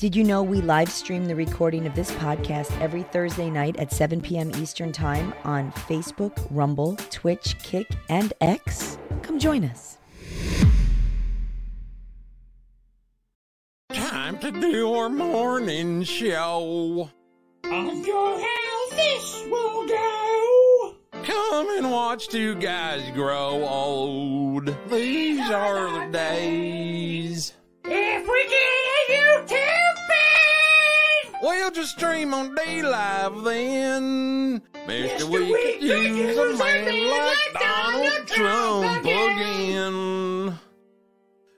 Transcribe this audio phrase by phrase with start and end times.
[0.00, 3.92] Did you know we live stream the recording of this podcast every Thursday night at
[3.92, 4.50] 7 p.m.
[4.56, 8.96] Eastern Time on Facebook, Rumble, Twitch, Kick, and X?
[9.20, 9.98] Come join us.
[13.92, 17.10] Time to do our morning show.
[17.64, 20.94] Wonder how this will go.
[21.24, 24.74] Come and watch two guys grow old.
[24.88, 27.52] These are the days.
[27.84, 29.79] If we get a YouTube feed,
[31.42, 34.60] We'll just stream on DLive then.
[34.86, 35.20] Mr.
[35.20, 35.30] Mr.
[35.30, 40.58] We We could use a man like like Donald Trump Trump again.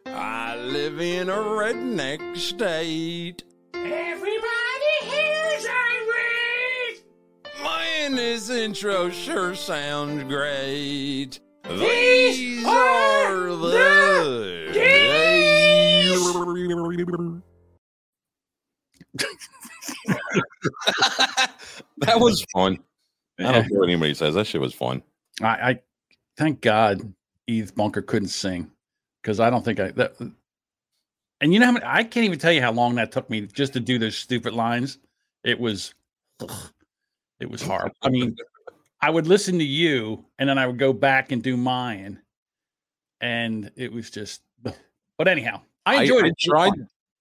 [0.06, 3.42] I live in a redneck state.
[3.74, 7.02] everybody here's irate.
[7.64, 11.40] Man, this intro sure sounds great.
[11.68, 15.42] These These are are the the days.
[21.98, 22.78] that was fun.
[23.38, 24.34] I don't care what anybody says.
[24.34, 25.02] That shit was fun.
[25.40, 25.80] I, I
[26.36, 27.12] thank God
[27.46, 28.70] Edith Bunker couldn't sing
[29.22, 30.16] because I don't think I that.
[31.40, 31.84] And you know how many?
[31.84, 34.54] I can't even tell you how long that took me just to do those stupid
[34.54, 34.98] lines.
[35.42, 35.94] It was,
[37.40, 37.90] it was hard.
[38.02, 38.36] I mean,
[39.00, 42.20] I would listen to you, and then I would go back and do mine,
[43.20, 44.42] and it was just.
[45.18, 46.38] But anyhow, I enjoyed I, it.
[46.38, 46.72] tried.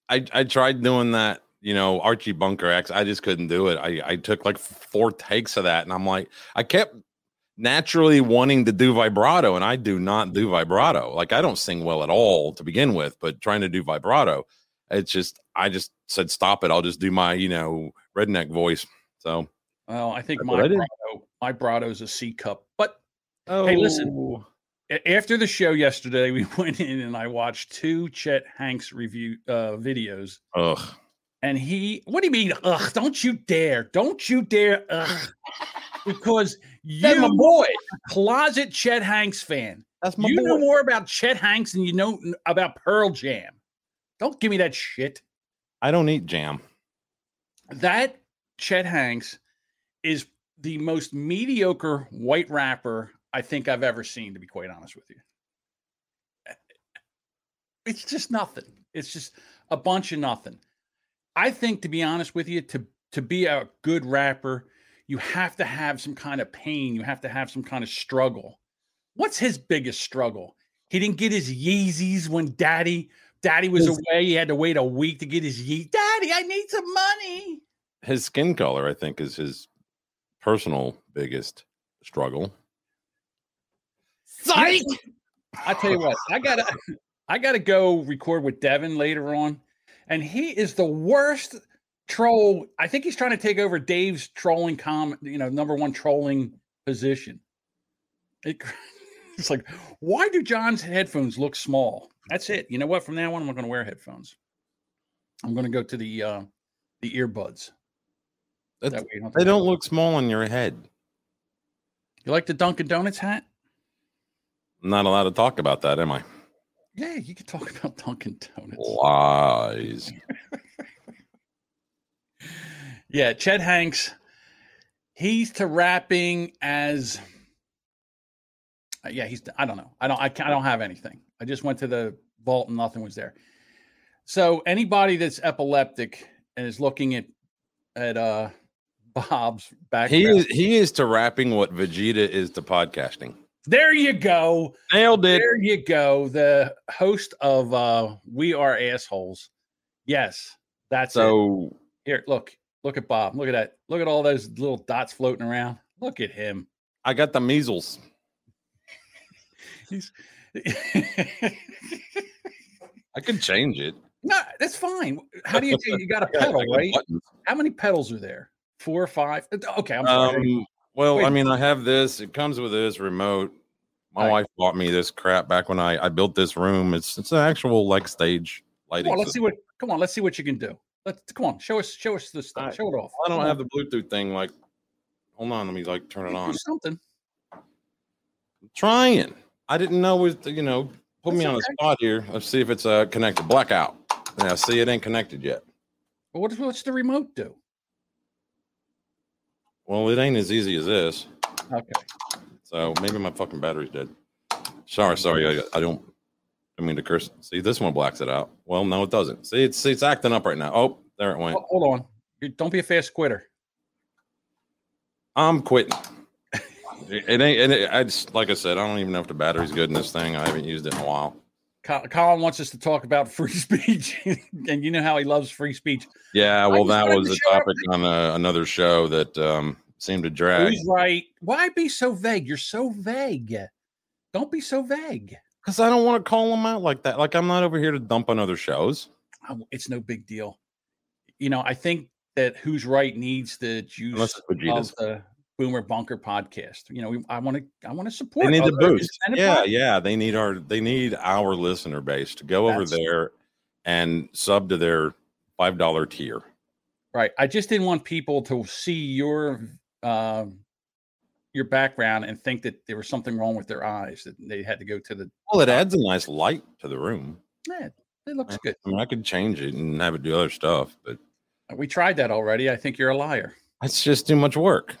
[0.08, 1.41] I, I tried doing that.
[1.62, 2.90] You know, Archie Bunker X.
[2.90, 3.76] I just couldn't do it.
[3.76, 6.94] I, I took like four takes of that, and I'm like, I kept
[7.56, 11.14] naturally wanting to do vibrato, and I do not do vibrato.
[11.14, 14.44] Like I don't sing well at all to begin with, but trying to do vibrato,
[14.90, 16.70] it's just I just said stop it.
[16.70, 18.86] I'll just do my you know redneck voice.
[19.18, 19.48] So
[19.88, 20.68] Well, I think my what I.
[20.68, 23.00] Brado, my Brado is a C cup, but
[23.46, 23.66] oh.
[23.66, 24.44] Hey, listen.
[25.06, 29.76] after the show yesterday, we went in and I watched two Chet Hanks review uh,
[29.78, 30.80] videos, Ugh.
[31.42, 32.52] And he, what do you mean?
[32.64, 32.92] Ugh!
[32.92, 33.84] Don't you dare!
[33.84, 34.84] Don't you dare!
[34.90, 35.32] Ugh!
[36.04, 36.56] Because
[37.00, 37.66] That's my you, boy.
[38.08, 42.18] closet Chet Hanks fan, That's my you know more about Chet Hanks than you know
[42.46, 43.52] about Pearl Jam.
[44.18, 45.22] Don't give me that shit.
[45.80, 46.60] I don't eat jam.
[47.70, 48.20] That
[48.58, 49.38] Chet Hanks
[50.02, 50.26] is
[50.60, 55.04] the most mediocre white rapper I think I've ever seen, to be quite honest with
[55.08, 55.16] you.
[57.86, 58.64] It's just nothing.
[58.94, 59.32] It's just
[59.70, 60.58] a bunch of nothing.
[61.36, 64.66] I think, to be honest with you, to to be a good rapper,
[65.06, 66.94] you have to have some kind of pain.
[66.94, 68.58] You have to have some kind of struggle.
[69.14, 70.56] What's his biggest struggle?
[70.88, 73.10] He didn't get his Yeezys when Daddy
[73.42, 74.24] Daddy was His- away.
[74.24, 75.90] He had to wait a week to get his Yeezys.
[75.90, 77.60] Daddy, I need some money.
[78.02, 79.68] His skin color, I think, is his
[80.40, 81.64] personal biggest
[82.04, 82.52] struggle.
[84.24, 84.82] Psych!
[85.66, 86.64] I tell you what, I gotta
[87.28, 89.60] I gotta go record with Devin later on.
[90.12, 91.56] And he is the worst
[92.06, 92.66] troll.
[92.78, 96.52] I think he's trying to take over Dave's trolling com, you know, number one trolling
[96.84, 97.40] position.
[98.44, 98.62] It,
[99.38, 99.66] it's like,
[100.00, 102.10] why do John's headphones look small?
[102.28, 102.66] That's it.
[102.68, 103.04] You know what?
[103.04, 104.36] From now on, I'm not gonna wear headphones.
[105.44, 106.42] I'm gonna go to the uh
[107.00, 107.70] the earbuds.
[108.82, 110.76] That's, That way don't they don't look small on your head.
[112.26, 113.46] You like the Dunkin' Donuts hat?
[114.84, 116.22] I'm not allowed to talk about that, am I?
[116.94, 118.76] Yeah, you can talk about Dunkin' Donuts.
[118.78, 120.12] Lies.
[123.08, 124.10] Yeah, Chet Hanks.
[125.14, 127.18] He's to rapping as.
[129.04, 129.42] uh, Yeah, he's.
[129.58, 129.90] I don't know.
[130.00, 130.20] I don't.
[130.20, 131.20] I, can't, I don't have anything.
[131.40, 133.34] I just went to the vault and nothing was there.
[134.24, 136.26] So anybody that's epileptic
[136.56, 137.26] and is looking at
[137.96, 138.48] at uh
[139.14, 140.08] Bob's back.
[140.08, 143.34] he is he is to rapping what Vegeta is to podcasting.
[143.66, 144.74] There you go.
[144.92, 145.38] Nailed it.
[145.38, 146.28] There you go.
[146.28, 149.50] The host of uh We Are Assholes.
[150.04, 150.56] Yes,
[150.90, 151.18] that's it.
[151.20, 153.36] So Here, look, look at Bob.
[153.36, 153.74] Look at that.
[153.88, 155.78] Look at all those little dots floating around.
[156.00, 156.66] Look at him.
[157.04, 157.98] I got the measles.
[159.88, 160.10] He's
[163.16, 163.94] I could change it.
[164.22, 165.20] no, that's fine.
[165.44, 165.76] How do you?
[165.86, 166.92] You got a pedal, right?
[167.44, 168.50] How many pedals are there?
[168.78, 169.46] Four or five?
[169.52, 170.52] Uh, Okay, I'm sorry.
[170.52, 171.24] Um, well, Wait.
[171.26, 172.20] I mean, I have this.
[172.20, 173.52] It comes with this remote.
[174.14, 174.30] My Right.
[174.32, 176.92] wife bought me this crap back when I, I built this room.
[176.92, 179.10] It's it's an actual like stage lighting.
[179.10, 179.54] come on, let's see what.
[179.78, 180.78] Come on, let's see what you can do.
[181.06, 181.58] Let's come on.
[181.58, 181.92] Show us.
[181.92, 182.64] Show us this stuff.
[182.64, 183.10] I- show it off.
[183.24, 184.34] I don't Come have on, the Bluetooth thing.
[184.34, 184.50] Like,
[185.34, 186.54] hold on, let me like turn it do on.
[186.54, 186.98] something.
[188.74, 189.34] trying.
[189.68, 190.90] I didn't know it was, you know,
[191.24, 192.24] put me That's on the spot here.
[192.30, 193.48] Let's see if it's uh connected.
[193.48, 193.96] Blackout.
[194.38, 195.62] Yeah, see, it ain't connected yet.
[196.32, 197.54] Well, what, what's the remote do?
[199.92, 201.26] Well, it ain't as easy as this.
[201.70, 201.92] Okay.
[202.62, 204.08] So maybe my fucking battery's dead.
[204.86, 205.60] Sorry, sorry.
[205.60, 206.00] I, I don't.
[206.78, 207.28] I mean to curse.
[207.42, 208.48] See, this one blacks it out.
[208.64, 209.48] Well, no, it doesn't.
[209.48, 210.72] See, it's it's acting up right now.
[210.74, 211.58] Oh, There it went.
[211.58, 212.06] Oh, hold on.
[212.40, 213.50] You- Don't be a fast quitter.
[215.36, 215.92] I'm quitting.
[217.10, 217.60] it ain't.
[217.60, 219.90] And it, I just, like I said, I don't even know if the battery's good
[219.90, 220.36] in this thing.
[220.36, 221.36] I haven't used it in a while.
[221.84, 225.74] Colin wants us to talk about free speech, and you know how he loves free
[225.74, 226.06] speech.
[226.32, 230.72] Yeah, well, that was a topic on uh another show that um, seemed to drag.
[230.72, 231.24] Who's right?
[231.40, 232.46] Why be so vague?
[232.46, 233.56] You're so vague.
[234.32, 235.36] Don't be so vague.
[235.64, 237.18] Because I don't want to call them out like that.
[237.18, 239.08] Like I'm not over here to dump on other shows.
[239.70, 240.58] It's no big deal.
[241.38, 244.90] You know, I think that who's right needs the juice Unless it's Vegeta's.
[244.92, 245.22] of the
[245.58, 246.90] Boomer Bunker podcast.
[246.90, 248.46] You know, we, I want to, I want to support.
[248.46, 249.18] They need the boost.
[249.30, 249.66] Yeah, podcasts.
[249.68, 250.00] yeah.
[250.00, 253.32] They need our they need our listener base to go over there
[253.84, 255.14] and sub to their
[255.56, 256.42] five dollar tier.
[257.14, 257.30] Right.
[257.38, 259.60] I just didn't want people to see your
[260.02, 260.58] um
[261.54, 264.78] your background and think that there was something wrong with their eyes that they had
[264.78, 265.30] to go to the.
[265.52, 267.38] Well, it adds a nice light to the room.
[267.68, 267.88] Yeah,
[268.26, 268.74] it looks good.
[268.86, 271.18] I mean, I could change it and have it do other stuff, but
[271.76, 272.70] We tried that already.
[272.70, 273.54] I think you're a liar.
[273.82, 274.96] it's just too much work.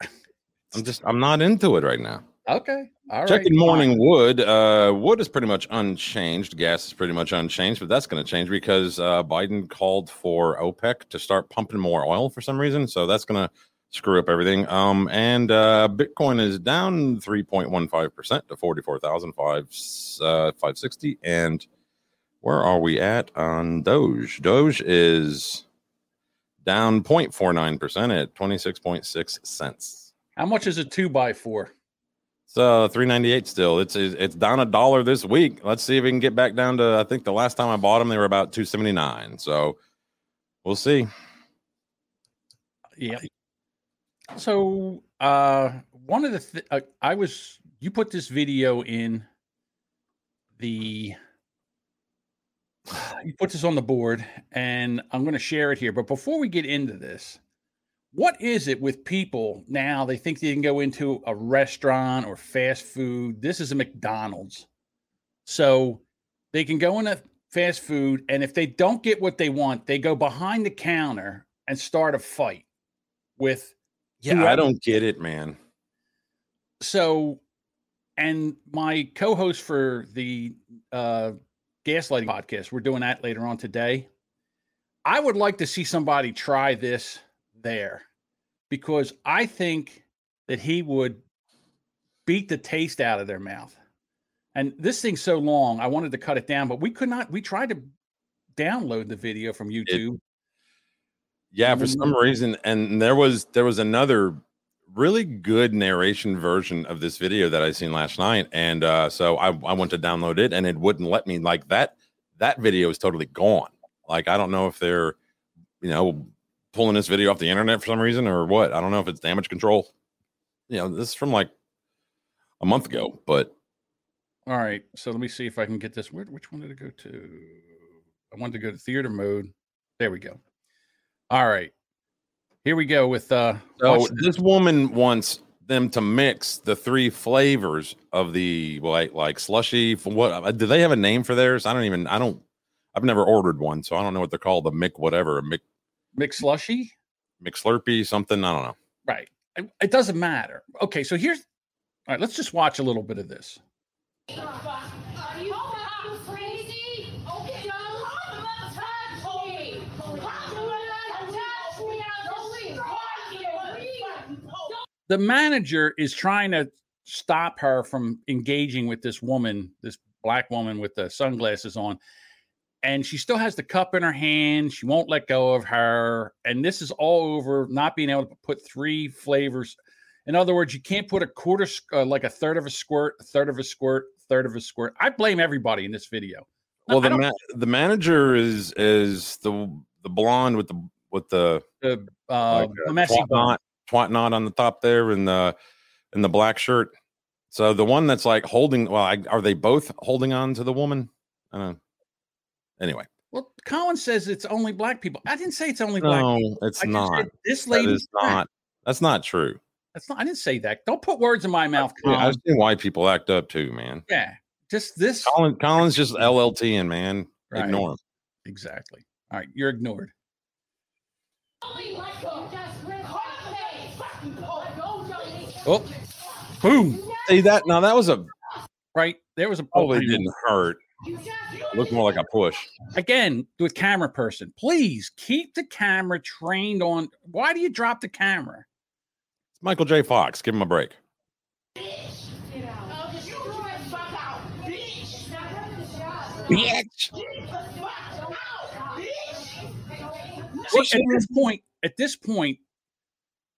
[0.74, 2.22] I'm just I'm not into it right now.
[2.48, 2.90] Okay.
[3.10, 3.28] All right.
[3.28, 3.58] Checking fine.
[3.66, 4.40] morning wood.
[4.40, 6.56] Uh, wood is pretty much unchanged.
[6.56, 10.58] Gas is pretty much unchanged, but that's going to change because uh, Biden called for
[10.60, 12.88] OPEC to start pumping more oil for some reason.
[12.88, 13.54] So that's going to
[13.92, 14.68] screw up everything.
[14.68, 21.18] Um, and uh, Bitcoin is down 3.15 percent to 44,560.
[21.22, 21.64] And
[22.40, 24.40] where are we at on Doge?
[24.42, 25.66] Doge is
[26.64, 30.14] down 0.49 percent at 26.6 cents.
[30.36, 31.70] How much is a two by four?
[32.46, 33.78] So 398 still.
[33.78, 35.64] It's it's down a dollar this week.
[35.64, 37.76] Let's see if we can get back down to I think the last time I
[37.76, 39.38] bought them they were about 279.
[39.38, 39.78] So
[40.64, 41.06] we'll see.
[42.98, 43.20] Yeah.
[44.36, 45.72] So, uh,
[46.06, 49.24] one of the th- uh, I was you put this video in
[50.58, 51.14] the
[53.24, 55.92] you put this on the board, and I'm going to share it here.
[55.92, 57.38] But before we get into this,
[58.12, 60.04] what is it with people now?
[60.04, 63.40] They think they can go into a restaurant or fast food.
[63.42, 64.66] This is a McDonald's,
[65.44, 66.00] so
[66.52, 69.98] they can go into fast food, and if they don't get what they want, they
[69.98, 72.64] go behind the counter and start a fight
[73.38, 73.74] with
[74.22, 75.56] Yeah, I don't get it, man.
[76.80, 77.40] so
[78.16, 80.54] and my co-host for the
[80.92, 81.32] uh
[81.86, 84.08] gaslighting podcast we're doing that later on today.
[85.04, 87.18] I would like to see somebody try this
[87.60, 88.02] there
[88.70, 90.04] because i think
[90.48, 91.20] that he would
[92.26, 93.76] beat the taste out of their mouth.
[94.54, 97.30] And this thing's so long i wanted to cut it down but we could not
[97.30, 97.82] we tried to
[98.56, 100.18] download the video from youtube
[101.52, 104.34] Yeah, for some reason and there was there was another
[104.94, 109.36] really good narration version of this video that I seen last night and uh so
[109.38, 111.96] I I went to download it and it wouldn't let me like that
[112.38, 113.70] that video is totally gone.
[114.08, 115.14] Like I don't know if they're
[115.80, 116.26] you know
[116.72, 118.72] pulling this video off the internet for some reason or what.
[118.72, 119.88] I don't know if it's damage control.
[120.68, 121.50] You know, this is from like
[122.62, 123.54] a month ago, but
[124.46, 126.12] All right, so let me see if I can get this.
[126.12, 127.30] Where, which one did it go to?
[128.34, 129.52] I wanted to go to theater mode.
[129.98, 130.40] There we go.
[131.32, 131.72] All right,
[132.62, 133.54] here we go with uh.
[133.80, 134.38] So this.
[134.38, 139.94] woman wants them to mix the three flavors of the like like slushy.
[139.94, 141.64] For what uh, do they have a name for theirs?
[141.64, 142.06] I don't even.
[142.06, 142.38] I don't.
[142.94, 144.64] I've never ordered one, so I don't know what they're called.
[144.64, 145.60] The Mick whatever, Mick
[146.14, 146.92] Mix slushy.
[147.42, 148.44] McSlurpee something.
[148.44, 148.76] I don't know.
[149.06, 149.28] Right.
[149.56, 150.62] It, it doesn't matter.
[150.82, 151.38] Okay, so here's.
[152.08, 153.58] All right, let's just watch a little bit of this.
[154.28, 157.06] Are you fucking crazy?
[157.26, 157.74] Okay, no,
[158.28, 159.82] I'm not touching me.
[160.04, 162.04] I'm not touching me.
[164.28, 166.70] I'm just The manager is trying to
[167.04, 171.98] stop her from engaging with this woman, this black woman with the sunglasses on.
[172.82, 174.72] And she still has the cup in her hand.
[174.72, 176.32] She won't let go of her.
[176.46, 179.76] And this is all over not being able to put three flavors.
[180.26, 183.16] In other words, you can't put a quarter, uh, like a third of a squirt,
[183.20, 184.94] a third of a squirt, third of a squirt.
[184.98, 186.46] I blame everybody in this video.
[186.88, 192.08] Well, the ma- the manager is is the the blonde with the with the the,
[192.30, 193.58] uh, like, the uh, messy twat
[193.92, 194.10] bun.
[194.10, 195.54] knot, twat knot on the top there, and the
[196.12, 196.90] and the black shirt.
[197.50, 198.86] So the one that's like holding.
[198.86, 201.08] Well, I, are they both holding on to the woman?
[201.52, 201.78] I don't know.
[202.80, 205.20] Anyway, Well, Colin says it's only black people.
[205.26, 206.20] I didn't say it's only black.
[206.22, 206.58] no, people.
[206.62, 207.26] it's not.
[207.44, 208.48] this lady is not.
[208.86, 209.60] That's not true.
[209.94, 210.18] That's not.
[210.18, 210.84] I didn't say that.
[210.86, 212.18] Don't put words in my mouth, Colin.
[212.18, 214.02] I've seen white people act up too, man.
[214.08, 214.32] Yeah,
[214.70, 215.24] just this.
[215.24, 217.64] Colin, Colin's just LLT and man, Right.
[217.66, 217.98] ignore him.
[218.46, 219.04] Exactly.
[219.30, 220.10] All right, you're ignored.
[225.66, 225.84] Oh,
[226.60, 227.00] boom!
[227.28, 227.80] See that now?
[227.80, 228.24] That was a
[228.94, 230.06] Right there was a probably I know.
[230.08, 230.76] didn't hurt,
[231.74, 232.56] Look more like a push.
[232.96, 237.08] Again, with camera person, please keep the camera trained on.
[237.22, 238.64] Why do you drop the camera?
[239.52, 240.02] It's Michael J.
[240.02, 240.42] Fox.
[240.42, 240.92] Give him a break.
[246.48, 247.10] Bitch.
[250.68, 252.58] See, at this point, at this point,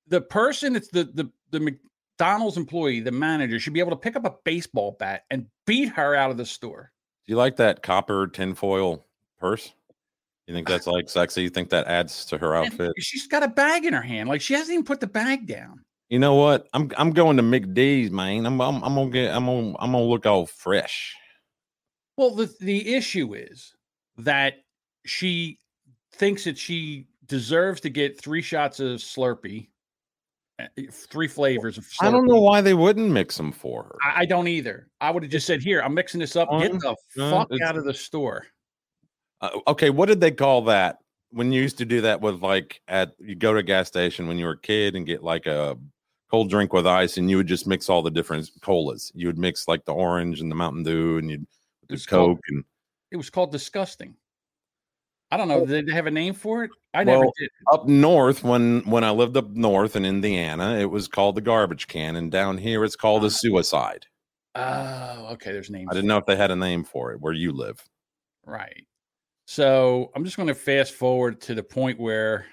[0.06, 1.76] the person that's the the the
[2.18, 5.88] McDonald's employee, the manager, should be able to pick up a baseball bat and beat
[5.88, 6.92] her out of the store.
[7.26, 9.04] Do you like that copper tinfoil
[9.38, 9.73] purse?
[10.47, 10.73] You think ah.
[10.73, 11.42] that's like sexy?
[11.42, 12.92] You think that adds to her And outfit?
[12.99, 15.85] she's got a bag in her hand, like she hasn't even put the bag down.
[16.09, 16.68] You know what?
[16.73, 18.47] I'm I'm going to McD's, man.
[18.47, 21.16] I'm I'm, I'm gonna get I'm gonna I'm gonna look all fresh.
[22.16, 23.75] Well, the the issue is
[24.18, 24.54] that
[25.04, 25.59] she
[26.12, 29.68] thinks that she deserves to get three shots of Slurpee,
[30.90, 31.87] three flavors of.
[32.00, 33.96] I don't know why they wouldn't mix them for her.
[34.04, 34.88] I, I don't either.
[35.00, 36.49] I would have just said, "Here, I'm mixing this up.
[36.61, 38.46] Get the No, fuck out of the store."
[39.40, 40.99] Uh, okay, what did they call that
[41.30, 44.28] when you used to do that with like at you go to a gas station
[44.28, 45.76] when you were a kid and get like a
[46.30, 49.11] cold drink with ice and you would just mix all the different colas.
[49.14, 51.46] You would mix like the orange and the Mountain Dew and you'd
[51.88, 52.64] the was called- Coke and
[53.11, 54.14] It was called disgusting.
[55.34, 55.66] I don't know.
[55.66, 56.70] Did they have a name for it?
[56.94, 57.50] I never Well, did.
[57.72, 61.88] up north when when I lived up north in Indiana, it was called the garbage
[61.88, 63.30] can, and down here it's called a Uh-huh.
[63.36, 64.06] suicide.
[64.54, 65.50] Oh, okay.
[65.52, 65.88] There's names.
[65.90, 67.82] I didn't know if they had a name for it where you live.
[68.46, 68.86] Right.
[69.46, 72.46] So I'm just going to fast forward to the point where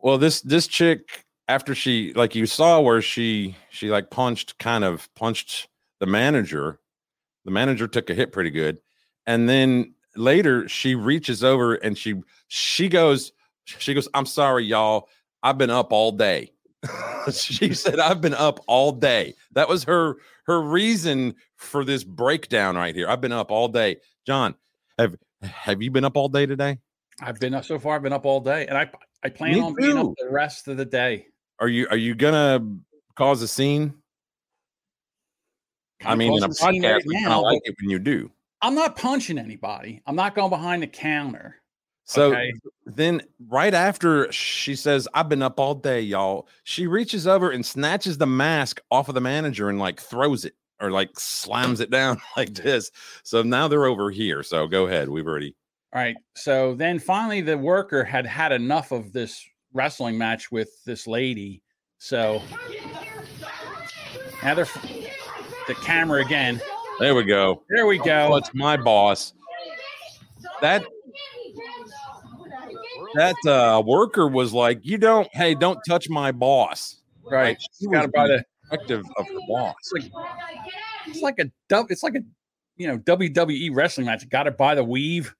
[0.00, 4.84] Well, this this chick after she like you saw where she she like punched kind
[4.84, 5.68] of punched
[6.00, 6.80] the manager.
[7.46, 8.80] The manager took a hit pretty good.
[9.26, 12.14] And then later she reaches over and she
[12.48, 13.32] she goes
[13.64, 15.08] she goes, "I'm sorry y'all.
[15.42, 16.52] I've been up all day."
[17.32, 20.16] she said, "I've been up all day." That was her
[20.46, 23.08] her reason for this breakdown right here.
[23.08, 23.96] I've been up all day.
[24.26, 24.54] John,
[24.98, 26.78] have have you been up all day today?
[27.20, 28.90] I've been up so far, I've been up all day, and I
[29.22, 31.26] I plan Me on being up the rest of the day.
[31.58, 32.66] Are you are you gonna
[33.14, 33.94] cause a scene?
[36.04, 37.98] I mean, in a causing a scene podcast, right now, of like it when you
[37.98, 38.30] do.
[38.64, 40.00] I'm not punching anybody.
[40.06, 41.56] I'm not going behind the counter.
[42.04, 42.50] So okay?
[42.86, 47.64] then, right after she says, "I've been up all day, y'all," she reaches over and
[47.64, 51.90] snatches the mask off of the manager and like throws it or like slams it
[51.90, 52.90] down like this.
[53.22, 54.42] So now they're over here.
[54.42, 55.10] So go ahead.
[55.10, 55.54] We've already.
[55.92, 56.16] All right.
[56.34, 61.62] So then finally, the worker had had enough of this wrestling match with this lady.
[61.98, 62.40] So
[64.42, 64.66] now they're
[65.66, 66.62] the camera again.
[67.00, 67.62] There we go.
[67.68, 68.36] There we Oh, go.
[68.36, 69.32] it's my boss.
[70.60, 70.84] That
[73.14, 75.28] that uh, worker was like, "You don't.
[75.32, 77.48] Hey, don't touch my boss." Right.
[77.50, 78.44] Like, she Got by the.
[78.70, 79.74] protective of her boss.
[79.80, 80.12] It's like
[81.06, 81.50] it's like a.
[81.90, 82.20] It's like a
[82.76, 84.28] you know WWE wrestling match.
[84.28, 85.34] Got it by the weave,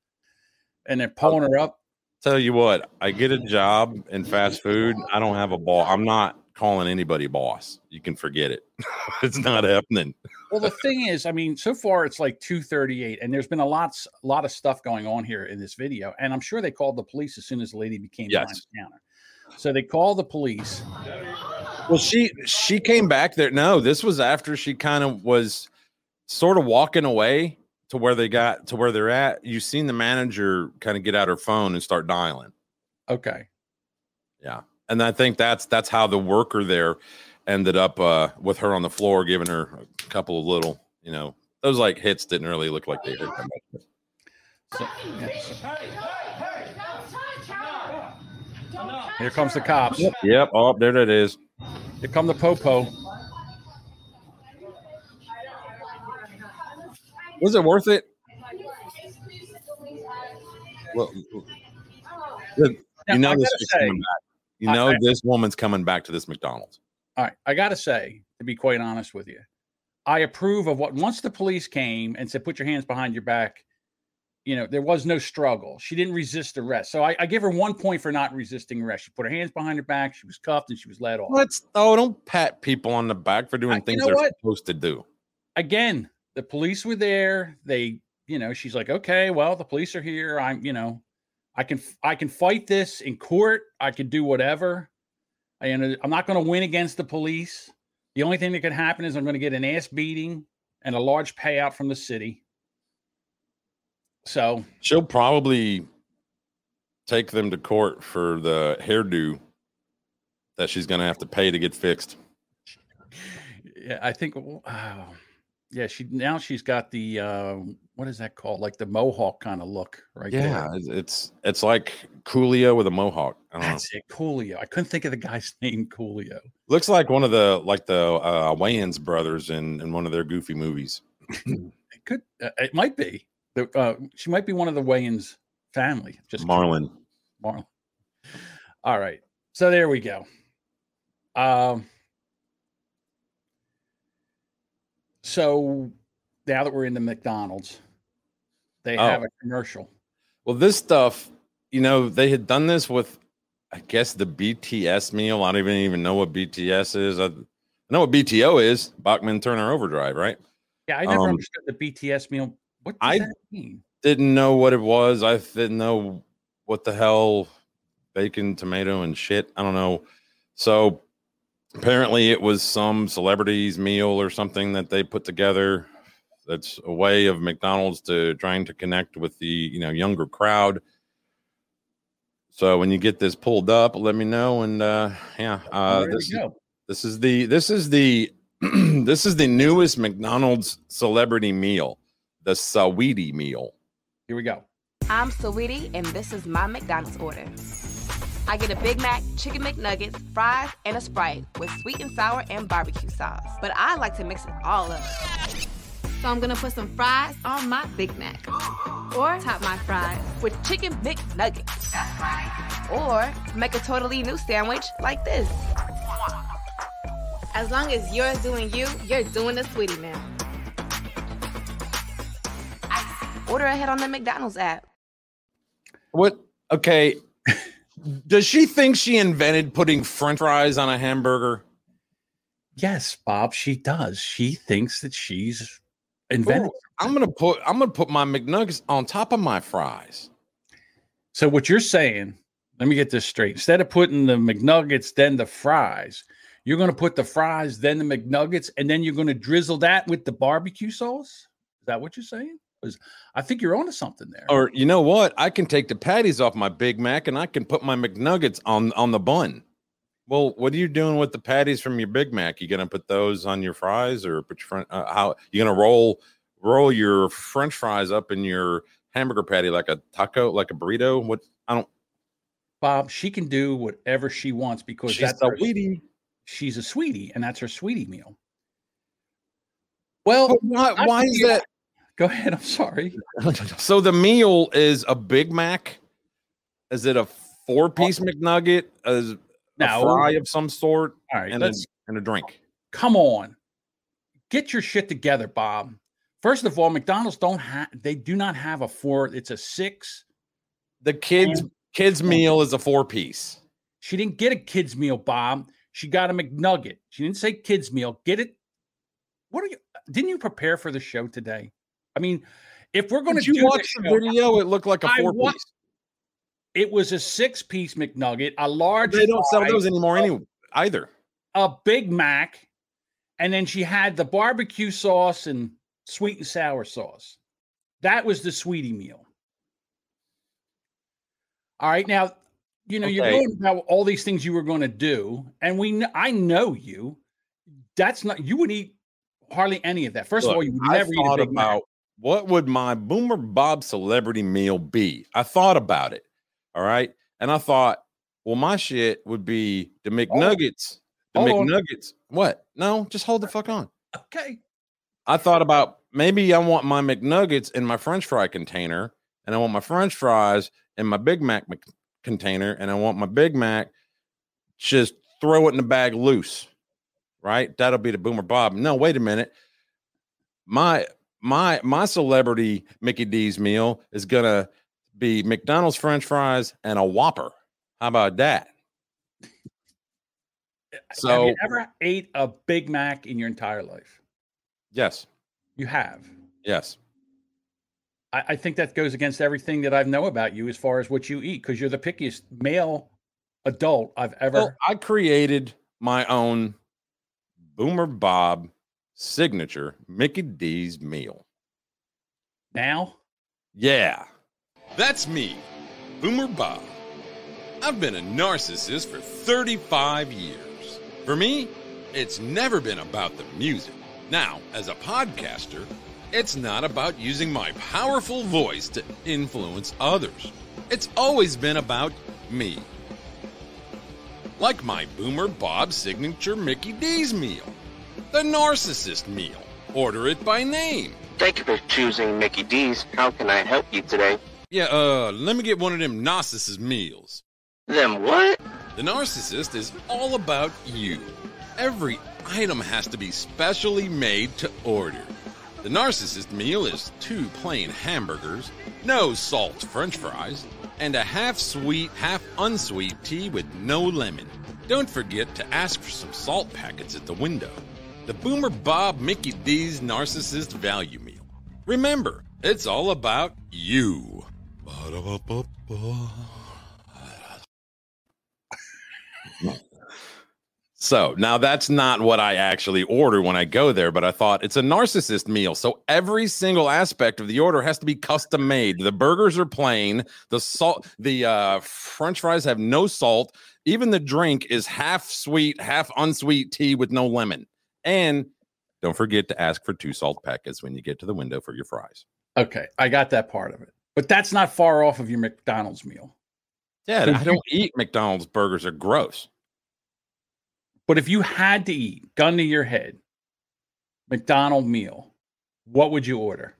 [0.87, 1.78] and they're pulling her up.
[2.23, 4.96] Tell you what, I get a job in fast food.
[5.12, 5.84] I don't have a ball.
[5.87, 7.80] I'm not calling anybody boss.
[7.90, 8.64] You can forget it.
[9.23, 10.14] it's not happening.
[10.50, 13.66] Well, the thing is, I mean, so far it's like 238, and there's been a
[13.66, 16.14] lot, lot of stuff going on here in this video.
[16.20, 18.49] And I'm sure they called the police as soon as the lady became Yes.
[18.73, 19.00] the counter.
[19.56, 20.82] So they call the police.
[21.88, 23.50] Well, she she came back there.
[23.50, 25.68] No, this was after she kind of was
[26.26, 27.58] sort of walking away
[27.90, 29.44] to where they got to where they're at.
[29.44, 32.52] You seen the manager kind of get out her phone and start dialing.
[33.08, 33.49] Okay.
[34.88, 36.97] And I think that's that's how the worker there
[37.47, 41.12] ended up uh, with her on the floor, giving her a couple of little, you
[41.12, 43.83] know, those like hits didn't really look like they hurt that much.
[44.76, 44.87] So,
[45.21, 45.29] yeah,
[49.19, 50.03] here comes the cops.
[50.23, 50.50] Yep.
[50.53, 51.38] Oh, there it is.
[52.00, 52.87] Here come the popo.
[57.41, 58.05] Was it worth it?
[60.95, 61.45] Well, you
[63.19, 64.24] know this is say- coming back.
[64.64, 66.80] You know I- this woman's coming back to this McDonald's.
[67.16, 69.38] All right, I got to say, to be quite honest with you,
[70.06, 73.23] I approve of what once the police came and said, "Put your hands behind your
[73.23, 73.64] back."
[74.44, 75.78] You know, there was no struggle.
[75.78, 79.04] She didn't resist arrest, so I, I give her one point for not resisting arrest.
[79.04, 80.14] She put her hands behind her back.
[80.14, 81.30] She was cuffed and she was let off.
[81.33, 84.14] Let's oh, don't pat people on the back for doing I- you things know they're
[84.16, 84.33] what?
[84.40, 85.04] supposed to do.
[85.56, 87.56] Again, the police were there.
[87.64, 90.38] They, you know, she's like, "Okay, well, the police are here.
[90.40, 91.00] I'm, you know,
[91.56, 93.62] I can I can fight this in court.
[93.80, 94.90] I can do whatever.
[95.61, 97.70] And I'm not going to win against the police.
[98.14, 100.44] The only thing that could happen is I'm going to get an ass beating
[100.82, 102.42] and a large payout from the city.
[104.26, 105.87] So She'll probably
[107.06, 109.38] take them to court for the hairdo
[110.56, 112.16] that she's going to have to pay to get fixed.
[113.76, 114.37] yeah, I think.
[114.37, 114.62] Oh,
[115.75, 117.57] Yeah, she now she's got the uh,
[117.97, 118.61] what is that called?
[118.61, 120.33] Like the mohawk kind of look, right?
[120.33, 120.97] Yeah, there.
[120.97, 123.37] it's it's, like Coolio with a mohawk.
[123.50, 123.73] I don't know.
[123.73, 124.59] that's it, Coolio.
[124.61, 126.38] I couldn't think of the guy's name, Coolio.
[126.69, 130.23] Looks like one of the like the uh, Wayans brothers in in one of their
[130.23, 131.02] goofy movies.
[131.47, 133.26] It could, uh, it might be.
[133.54, 135.37] The, uh, she might be one of the Wayans
[135.73, 136.21] family.
[136.28, 136.49] Just kidding.
[136.49, 136.90] Marlon.
[137.43, 137.66] Marlon.
[138.85, 139.21] All right.
[139.52, 140.25] So there we go.
[141.35, 141.87] Um
[145.25, 145.90] so
[146.47, 147.81] now that we're in the McDonald's,
[148.83, 149.02] they Oh.
[149.02, 149.88] have a commercial.
[150.45, 151.31] Well, this stuff,
[151.73, 153.19] you know, they had done this with,
[153.73, 155.43] I guess, the BTS meal.
[155.43, 157.19] I don't even even know what BTS is.
[157.19, 157.31] I, I
[157.90, 158.88] know what BTO is.
[158.99, 160.37] Bachman Turner Overdrive, right?
[160.88, 162.54] Yeah, I never Um, understood the BTS meal.
[162.83, 163.83] What does I- that mean?
[164.02, 165.23] Didn't know what it was.
[165.23, 166.23] I didn't know
[166.66, 167.49] what the hell
[168.12, 169.50] bacon, tomato, and shit.
[169.57, 170.04] I don't know.
[170.54, 171.00] So
[171.75, 175.87] apparently, it was some celebrity's meal or something that they put together.
[176.47, 180.81] That's a way of McDonald's to trying to connect with the you know younger crowd.
[182.50, 184.62] So when you get this pulled up, let me know.
[184.62, 186.33] And uh, yeah, uh, this
[186.87, 191.99] this is the this is the this is the newest McDonald's celebrity meal,
[192.45, 193.75] the Saweetie meal.
[194.28, 194.64] Here we go.
[195.11, 197.45] I'm Saweetie, and this is my McDonald's order.
[198.47, 202.45] I get a Big Mac, chicken McNuggets, fries, and a Sprite with sweet and sour
[202.51, 203.41] and barbecue sauce.
[203.61, 205.03] But I like to mix it all up.
[206.21, 208.47] So I'm gonna put some fries on my Big Mac.
[209.17, 211.91] Or top my fries with chicken McNuggets.
[211.91, 212.89] That's right.
[212.93, 215.49] Or make a totally new sandwich like this.
[217.55, 220.21] As long as you're doing you, you're doing the Saweetie meal.
[223.49, 224.87] Order ahead on the McDonald's app.
[226.13, 226.39] What?
[226.71, 227.17] Okay.
[228.27, 231.65] Does she think she invented putting French fries on a hamburger?
[232.75, 234.19] Yes, Bob, she does.
[234.19, 235.81] She thinks that she's
[236.31, 236.69] invented.
[236.69, 240.31] Ooh, I'm gonna put I'm gonna put my McNuggets on top of my fries.
[241.33, 242.35] So what you're saying,
[242.79, 243.57] let me get this straight.
[243.57, 246.25] Instead of putting the McNuggets, then the fries,
[246.65, 249.78] you're going to put the fries, then the McNuggets, and then you're going to drizzle
[249.78, 251.28] that with the barbecue sauce.
[251.80, 252.59] Is that what you're saying?
[253.34, 254.47] I think you're onto something there.
[254.49, 255.34] Or you know what?
[255.36, 258.60] I can take the patties off my Big Mac and I can put my McNuggets
[258.66, 259.62] on on the bun.
[260.26, 262.60] Well, what are you doing with the patties from your Big Mac?
[262.60, 264.86] You gonna put those on your fries, or put your front?
[264.90, 266.20] Uh, how you gonna roll
[266.62, 271.23] roll your French fries up in your hamburger patty like a taco, like a burrito?
[271.25, 271.88] What I don't.
[272.80, 276.02] Bob, she can do whatever she wants because She's that's a her- weedy.
[276.44, 278.36] she's a sweetie, and that's her sweetie meal.
[280.26, 280.94] Well, why?
[281.04, 281.64] Why is that?
[282.17, 282.53] Go ahead.
[282.55, 283.15] I'm sorry.
[283.79, 285.99] So the meal is a Big Mac.
[286.91, 287.27] Is it a
[287.67, 288.85] four piece McNugget?
[289.07, 289.39] Is a
[289.79, 290.03] No.
[290.03, 291.73] fry of some sort All right, and a,
[292.09, 292.61] and a drink?
[292.93, 293.57] come on.
[294.50, 295.95] Get your shit together, Bob.
[296.43, 300.25] First of all, McDonald's don't have they do not have a four, it's a six.
[301.03, 301.63] The kids
[301.95, 303.59] kids meal is a four piece.
[304.00, 305.69] She didn't get a kids meal, Bob.
[305.93, 306.99] She got a McNugget.
[307.09, 308.21] She didn't say kids meal.
[308.27, 308.57] Get it?
[309.50, 309.77] What are you?
[310.11, 311.73] Didn't you prepare for the show today?
[312.17, 312.43] I mean,
[312.93, 314.59] if we're going to Did you do watch the the show, video?
[314.61, 315.65] It looked like a four wa- piece.
[316.75, 320.39] it was a six-piece McNugget, a large, They don't sell those anymore any
[320.75, 321.11] either.
[321.55, 322.67] a Big Mac,
[323.39, 325.71] and then she had the barbecue sauce and
[326.07, 327.37] sweet and sour sauce.
[328.03, 329.25] That was the sweetie meal.
[331.81, 332.33] All right, now
[332.87, 335.91] you know you're going about all these things you were going to do, and we
[335.99, 337.19] kn- I know you.
[337.97, 338.95] That's not you would eat
[339.50, 340.29] hardly any of that.
[340.29, 341.81] First of all, you would I never eat a thought Big Mac.
[342.19, 345.27] What would my Boomer Bob celebrity meal be.
[345.35, 346.25] I thought about it.
[346.75, 348.03] All right, and I thought,
[348.45, 351.00] well, my shit would be the McNuggets.
[351.35, 351.69] The Hold on.
[351.69, 352.13] McNuggets.
[352.29, 352.67] What?
[352.77, 353.89] No, just hold the fuck on.
[354.17, 354.59] Okay,
[355.27, 359.13] I thought about maybe I want my McNuggets in my French fry container,
[359.47, 361.85] and I want my French fries in my Big Mac Mc-
[362.23, 363.91] container, and I want my Big Mac
[364.79, 366.69] just throw it in the bag loose.
[367.43, 367.77] Right?
[367.77, 368.73] That'll be the Boomer Bob.
[368.73, 369.53] No, wait a minute.
[370.67, 371.07] My
[371.45, 374.69] my my celebrity Mickey D's meal is gonna
[375.19, 377.50] be McDonald's French fries and a Whopper.
[378.00, 378.69] How about that?
[380.93, 384.23] have So you ever ate a Big Mac in your entire life?
[384.91, 385.26] yes,
[385.76, 386.26] You have.
[386.65, 386.97] yes.
[388.33, 391.11] I, I think that goes against everything that I know about you as far as
[391.11, 393.11] what you eat, because you're the pickiest male
[393.67, 394.59] adult I've ever.
[394.59, 396.75] Well, I created my own
[397.76, 398.69] Boomer Bob
[399.15, 401.47] signature Mickey D's meal.
[402.75, 403.15] now,
[403.75, 404.25] Yeah,
[404.97, 405.57] that's me,
[406.21, 406.83] Boomer Bob.
[407.83, 410.99] I've been a narcissist for 35 years.
[411.25, 411.69] For me,
[412.13, 413.95] it's never been about the music,
[414.31, 415.85] Now, as a podcaster,
[416.33, 420.50] it's not about using my powerful voice to influence others.
[420.91, 422.13] It's always been about
[422.50, 422.79] me.
[424.59, 427.65] Like my Boomer Bob signature Mickey D's meal,
[428.34, 429.62] the Narcissist meal.
[429.94, 431.14] Order it by name.
[431.38, 433.06] Thank you for choosing Mickey D's.
[433.14, 434.38] How can I help you today?
[434.70, 437.44] Yeah, uh, let me get one of them Narcissist meals.
[437.86, 438.58] Them what?
[438.97, 441.20] The Narcissist is all about you.
[441.78, 445.25] Every item has to be specially made to order.
[445.84, 448.73] The Narcissist meal is two plain hamburgers,
[449.04, 450.66] no salt french fries,
[450.99, 454.49] and a half sweet, half unsweet tea with no lemon.
[454.88, 457.70] Don't forget to ask for some salt packets at the window.
[458.26, 461.47] The Boomer Bob Mickey D's Narcissist Value Meal.
[461.84, 464.47] Remember, it's all about you.
[470.97, 474.65] So now that's not what I actually order when I go there, but I thought
[474.65, 475.75] it's a narcissist meal.
[475.75, 479.00] So every single aspect of the order has to be custom made.
[479.00, 483.54] The burgers are plain, the salt, the uh, French fries have no salt.
[483.84, 487.67] Even the drink is half sweet, half unsweet tea with no lemon.
[488.04, 488.47] And
[489.02, 491.75] don't forget to ask for two salt packets when you get to the window for
[491.75, 492.25] your fries.
[492.56, 493.90] Okay, I got that part of it.
[494.14, 496.36] But that's not far off of your McDonald's meal.
[497.06, 498.84] Yeah, I don't eat McDonald's burgers.
[498.84, 499.49] They're gross.
[501.06, 503.19] But if you had to eat, gun to your head,
[504.30, 505.34] McDonald meal,
[505.84, 506.75] what would you order?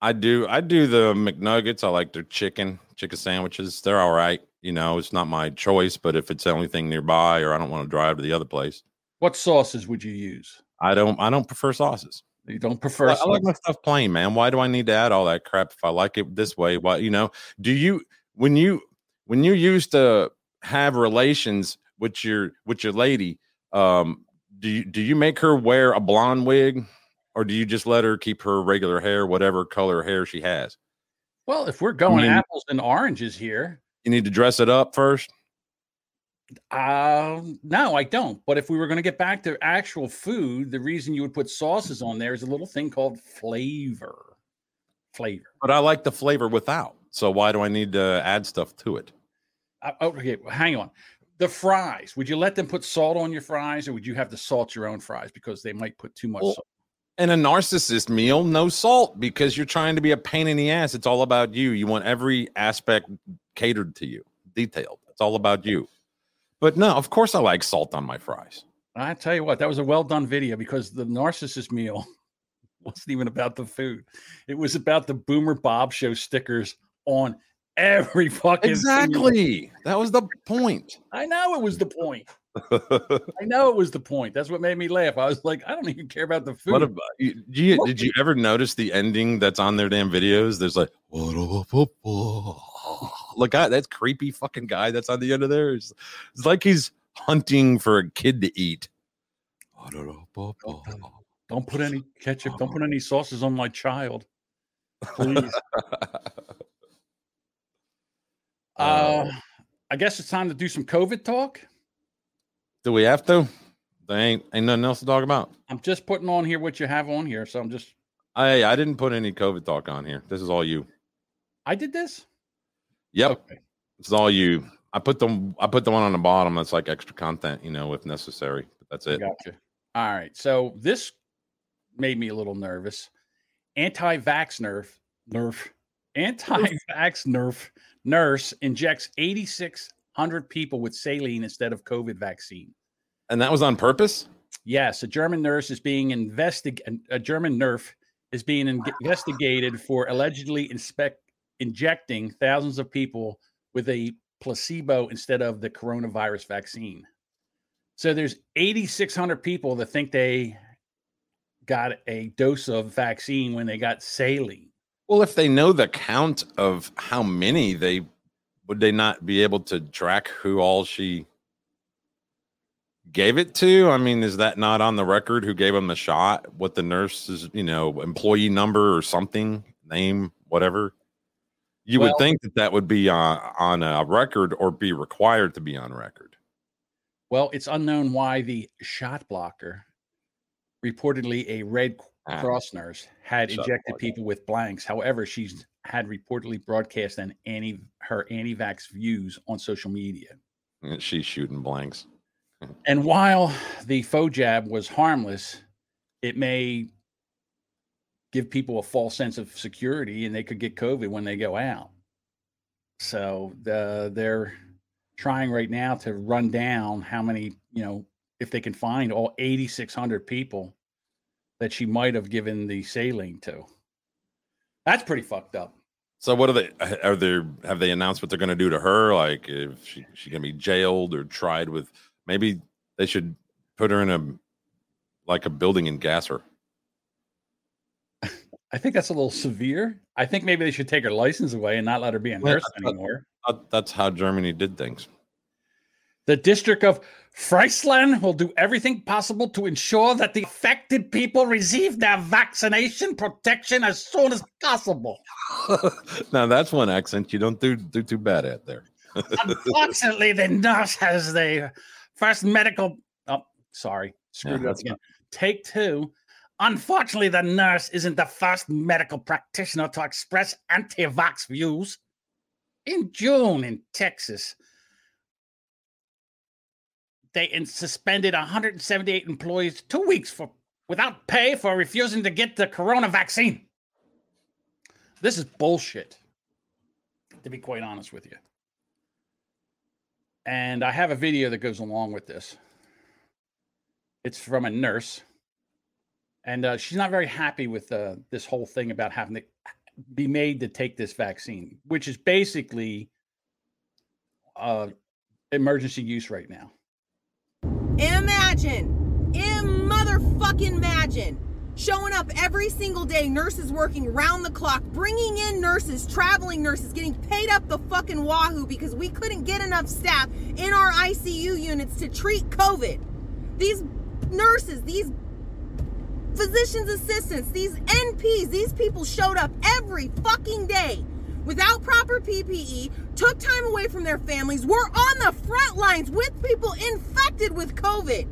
[0.00, 0.46] I do.
[0.46, 1.82] I do the McNuggets.
[1.82, 3.80] I like their chicken, chicken sandwiches.
[3.80, 4.40] They're all right.
[4.62, 7.58] You know, it's not my choice, but if it's the only thing nearby or I
[7.58, 8.84] don't want to drive to the other place,
[9.18, 10.62] What sauces would you use?
[10.80, 11.18] I don't.
[11.20, 12.22] I don't prefer sauces.
[12.46, 14.34] You don't prefer I, I like my stuff plain, man.
[14.34, 16.78] Why do I need to add all that crap if I like it this way?
[16.78, 17.30] Why, you know?
[17.60, 18.02] Do you
[18.34, 18.80] when you
[19.26, 20.30] when you used to
[20.62, 23.38] have relations with your with your lady?
[23.72, 24.24] Um,
[24.58, 26.86] do you do you make her wear a blonde wig,
[27.34, 30.78] or do you just let her keep her regular hair, whatever color hair she has?
[31.46, 34.94] Well, if we're going mean- apples and oranges here, You need to dress it up
[34.94, 35.30] first.
[36.70, 38.40] Uh, no, I don't.
[38.46, 41.34] But if we were going to get back to actual food, the reason you would
[41.34, 44.36] put sauces on there is a little thing called flavor.
[45.12, 45.44] Flavor.
[45.60, 46.94] But I like the flavor without.
[47.10, 49.12] So why do I need to add stuff to it?
[49.82, 50.90] Uh, okay, hang on.
[51.38, 52.16] The fries.
[52.16, 54.74] Would you let them put salt on your fries, or would you have to salt
[54.74, 56.66] your own fries because they might put too much Well, salt?
[57.16, 60.70] And a narcissist meal, no salt because you're trying to be a pain in the
[60.70, 60.94] ass.
[60.94, 61.70] It's all about you.
[61.70, 63.10] You want every aspect
[63.56, 65.00] catered to you, detailed.
[65.10, 65.88] It's all about you.
[66.60, 68.64] But no, of course I like salt on my fries.
[68.96, 72.04] I tell you what, that was a well done video because the narcissist meal
[72.82, 74.04] wasn't even about the food.
[74.48, 77.36] It was about the Boomer Bob show stickers on
[77.76, 78.70] every fucking thing.
[78.72, 79.72] Exactly.
[79.84, 80.98] That was the point.
[81.12, 82.28] I know it was the point.
[82.72, 84.34] I know it was the point.
[84.34, 85.16] That's what made me laugh.
[85.16, 86.72] I was like, I don't even care about the food.
[86.72, 90.58] what about do you, did you ever notice the ending that's on their damn videos?
[90.58, 90.90] There's like
[93.38, 95.74] look at that creepy fucking guy that's on the end of there.
[95.74, 95.92] It's,
[96.34, 98.88] it's like he's hunting for a kid to eat.
[101.48, 104.26] don't put any ketchup, don't put any sauces on my child.
[105.02, 105.54] Please.
[108.76, 109.30] uh,
[109.90, 111.60] I guess it's time to do some COVID talk.
[112.84, 113.48] Do we have to?
[114.08, 115.52] There ain't ain't nothing else to talk about.
[115.68, 117.46] I'm just putting on here what you have on here.
[117.46, 117.94] So I'm just,
[118.34, 120.22] I I didn't put any COVID talk on here.
[120.28, 120.86] This is all you.
[121.66, 122.26] I did this.
[123.12, 123.58] Yep, Okay.
[123.98, 124.66] it's all you.
[124.92, 125.54] I put them.
[125.60, 126.54] I put the one on the bottom.
[126.54, 128.66] That's like extra content, you know, if necessary.
[128.80, 129.20] But that's it.
[129.20, 129.56] Gotcha.
[129.94, 130.34] All right.
[130.36, 131.12] So this
[131.96, 133.10] made me a little nervous.
[133.76, 134.88] Anti-vax nerf,
[135.32, 135.68] nerf,
[136.14, 137.68] anti-vax nerf
[138.04, 142.74] nurse injects 8,600 people with saline instead of COVID vaccine.
[143.30, 144.28] And that was on purpose.
[144.64, 147.00] Yes, a German nurse is being investigated.
[147.10, 147.92] A German nerf
[148.32, 151.20] is being in- investigated for allegedly inspect
[151.60, 153.40] injecting thousands of people
[153.74, 157.06] with a placebo instead of the coronavirus vaccine.
[157.96, 160.56] So there's 8,600 people that think they
[161.66, 164.70] got a dose of vaccine when they got saline.
[165.08, 168.02] Well, if they know the count of how many, they
[168.66, 171.26] would they not be able to track who all she
[173.10, 173.90] gave it to?
[173.90, 175.44] I mean, is that not on the record?
[175.44, 176.52] Who gave them the shot?
[176.54, 180.92] What the nurse's you know employee number or something, name, whatever.
[181.88, 185.54] You Well- would think that that would be on on a record or be required
[185.54, 186.36] to be on record.
[187.30, 189.86] Well, it's unknown why the shot blocker,
[190.84, 192.40] reportedly a Red Ah.
[192.42, 193.98] Cross nurse, had injected blocker.
[193.98, 194.84] people with blanks.
[194.84, 200.38] However, she's had reportedly broadcast an anti her anti-vax views on social media.
[200.98, 202.04] She's shooting blanks.
[202.86, 203.54] And while
[203.86, 205.62] the faux jab was harmless,
[206.22, 206.88] it may
[208.32, 211.56] give people a false sense of security and they could get COVID when they go
[211.56, 211.90] out.
[213.00, 214.54] So the, they're
[215.16, 218.04] trying right now to run down how many, you know,
[218.40, 220.74] if they can find all 8,600 people
[221.60, 223.64] that she might have given the saline to.
[224.86, 225.74] That's pretty fucked up.
[226.20, 226.70] So what are they?
[227.02, 227.40] Are they?
[227.64, 229.14] Have they announced what they're going to do to her?
[229.14, 231.90] Like, if she she going to be jailed or tried with?
[232.26, 232.60] Maybe
[232.96, 233.36] they should
[233.76, 236.40] put her in a like a building and gas her.
[238.72, 240.00] I think that's a little severe.
[240.16, 242.38] I think maybe they should take her license away and not let her be a
[242.38, 243.26] nurse anymore.
[243.70, 245.08] That's how Germany did things.
[246.26, 247.00] The District of
[247.32, 253.84] Friesland will do everything possible to ensure that the affected people receive their vaccination protection
[253.84, 255.18] as soon as possible.
[256.32, 258.84] now that's one accent you don't do do too bad at there.
[259.14, 261.72] Unfortunately, the nurse has the
[262.16, 262.98] first medical.
[263.26, 264.90] Oh, sorry, screwed yeah, up again.
[264.90, 265.00] Not...
[265.30, 266.12] Take two.
[266.60, 271.98] Unfortunately, the nurse isn't the first medical practitioner to express anti-vax views.
[272.86, 274.56] In June, in Texas,
[277.32, 280.50] they suspended 178 employees two weeks for
[280.88, 283.66] without pay for refusing to get the corona vaccine.
[285.20, 286.16] This is bullshit,
[287.44, 288.36] to be quite honest with you.
[290.46, 292.56] And I have a video that goes along with this.
[294.24, 295.20] It's from a nurse,
[296.48, 299.42] and uh, she's not very happy with uh, this whole thing about having to
[300.14, 303.10] be made to take this vaccine, which is basically
[304.56, 304.88] uh,
[305.52, 306.72] emergency use right now.
[307.98, 311.38] Imagine, Im motherfucking imagine
[311.76, 316.94] showing up every single day, nurses working round the clock, bringing in nurses, traveling nurses,
[316.94, 321.60] getting paid up the fucking wahoo because we couldn't get enough staff in our ICU
[321.60, 322.98] units to treat COVID.
[323.58, 323.84] These
[324.30, 325.10] nurses, these
[326.38, 331.04] physician's assistants, these NPs, these people showed up every fucking day
[331.44, 336.30] without proper PPE, took time away from their families, were on the front lines with
[336.42, 338.28] people infected with COVID.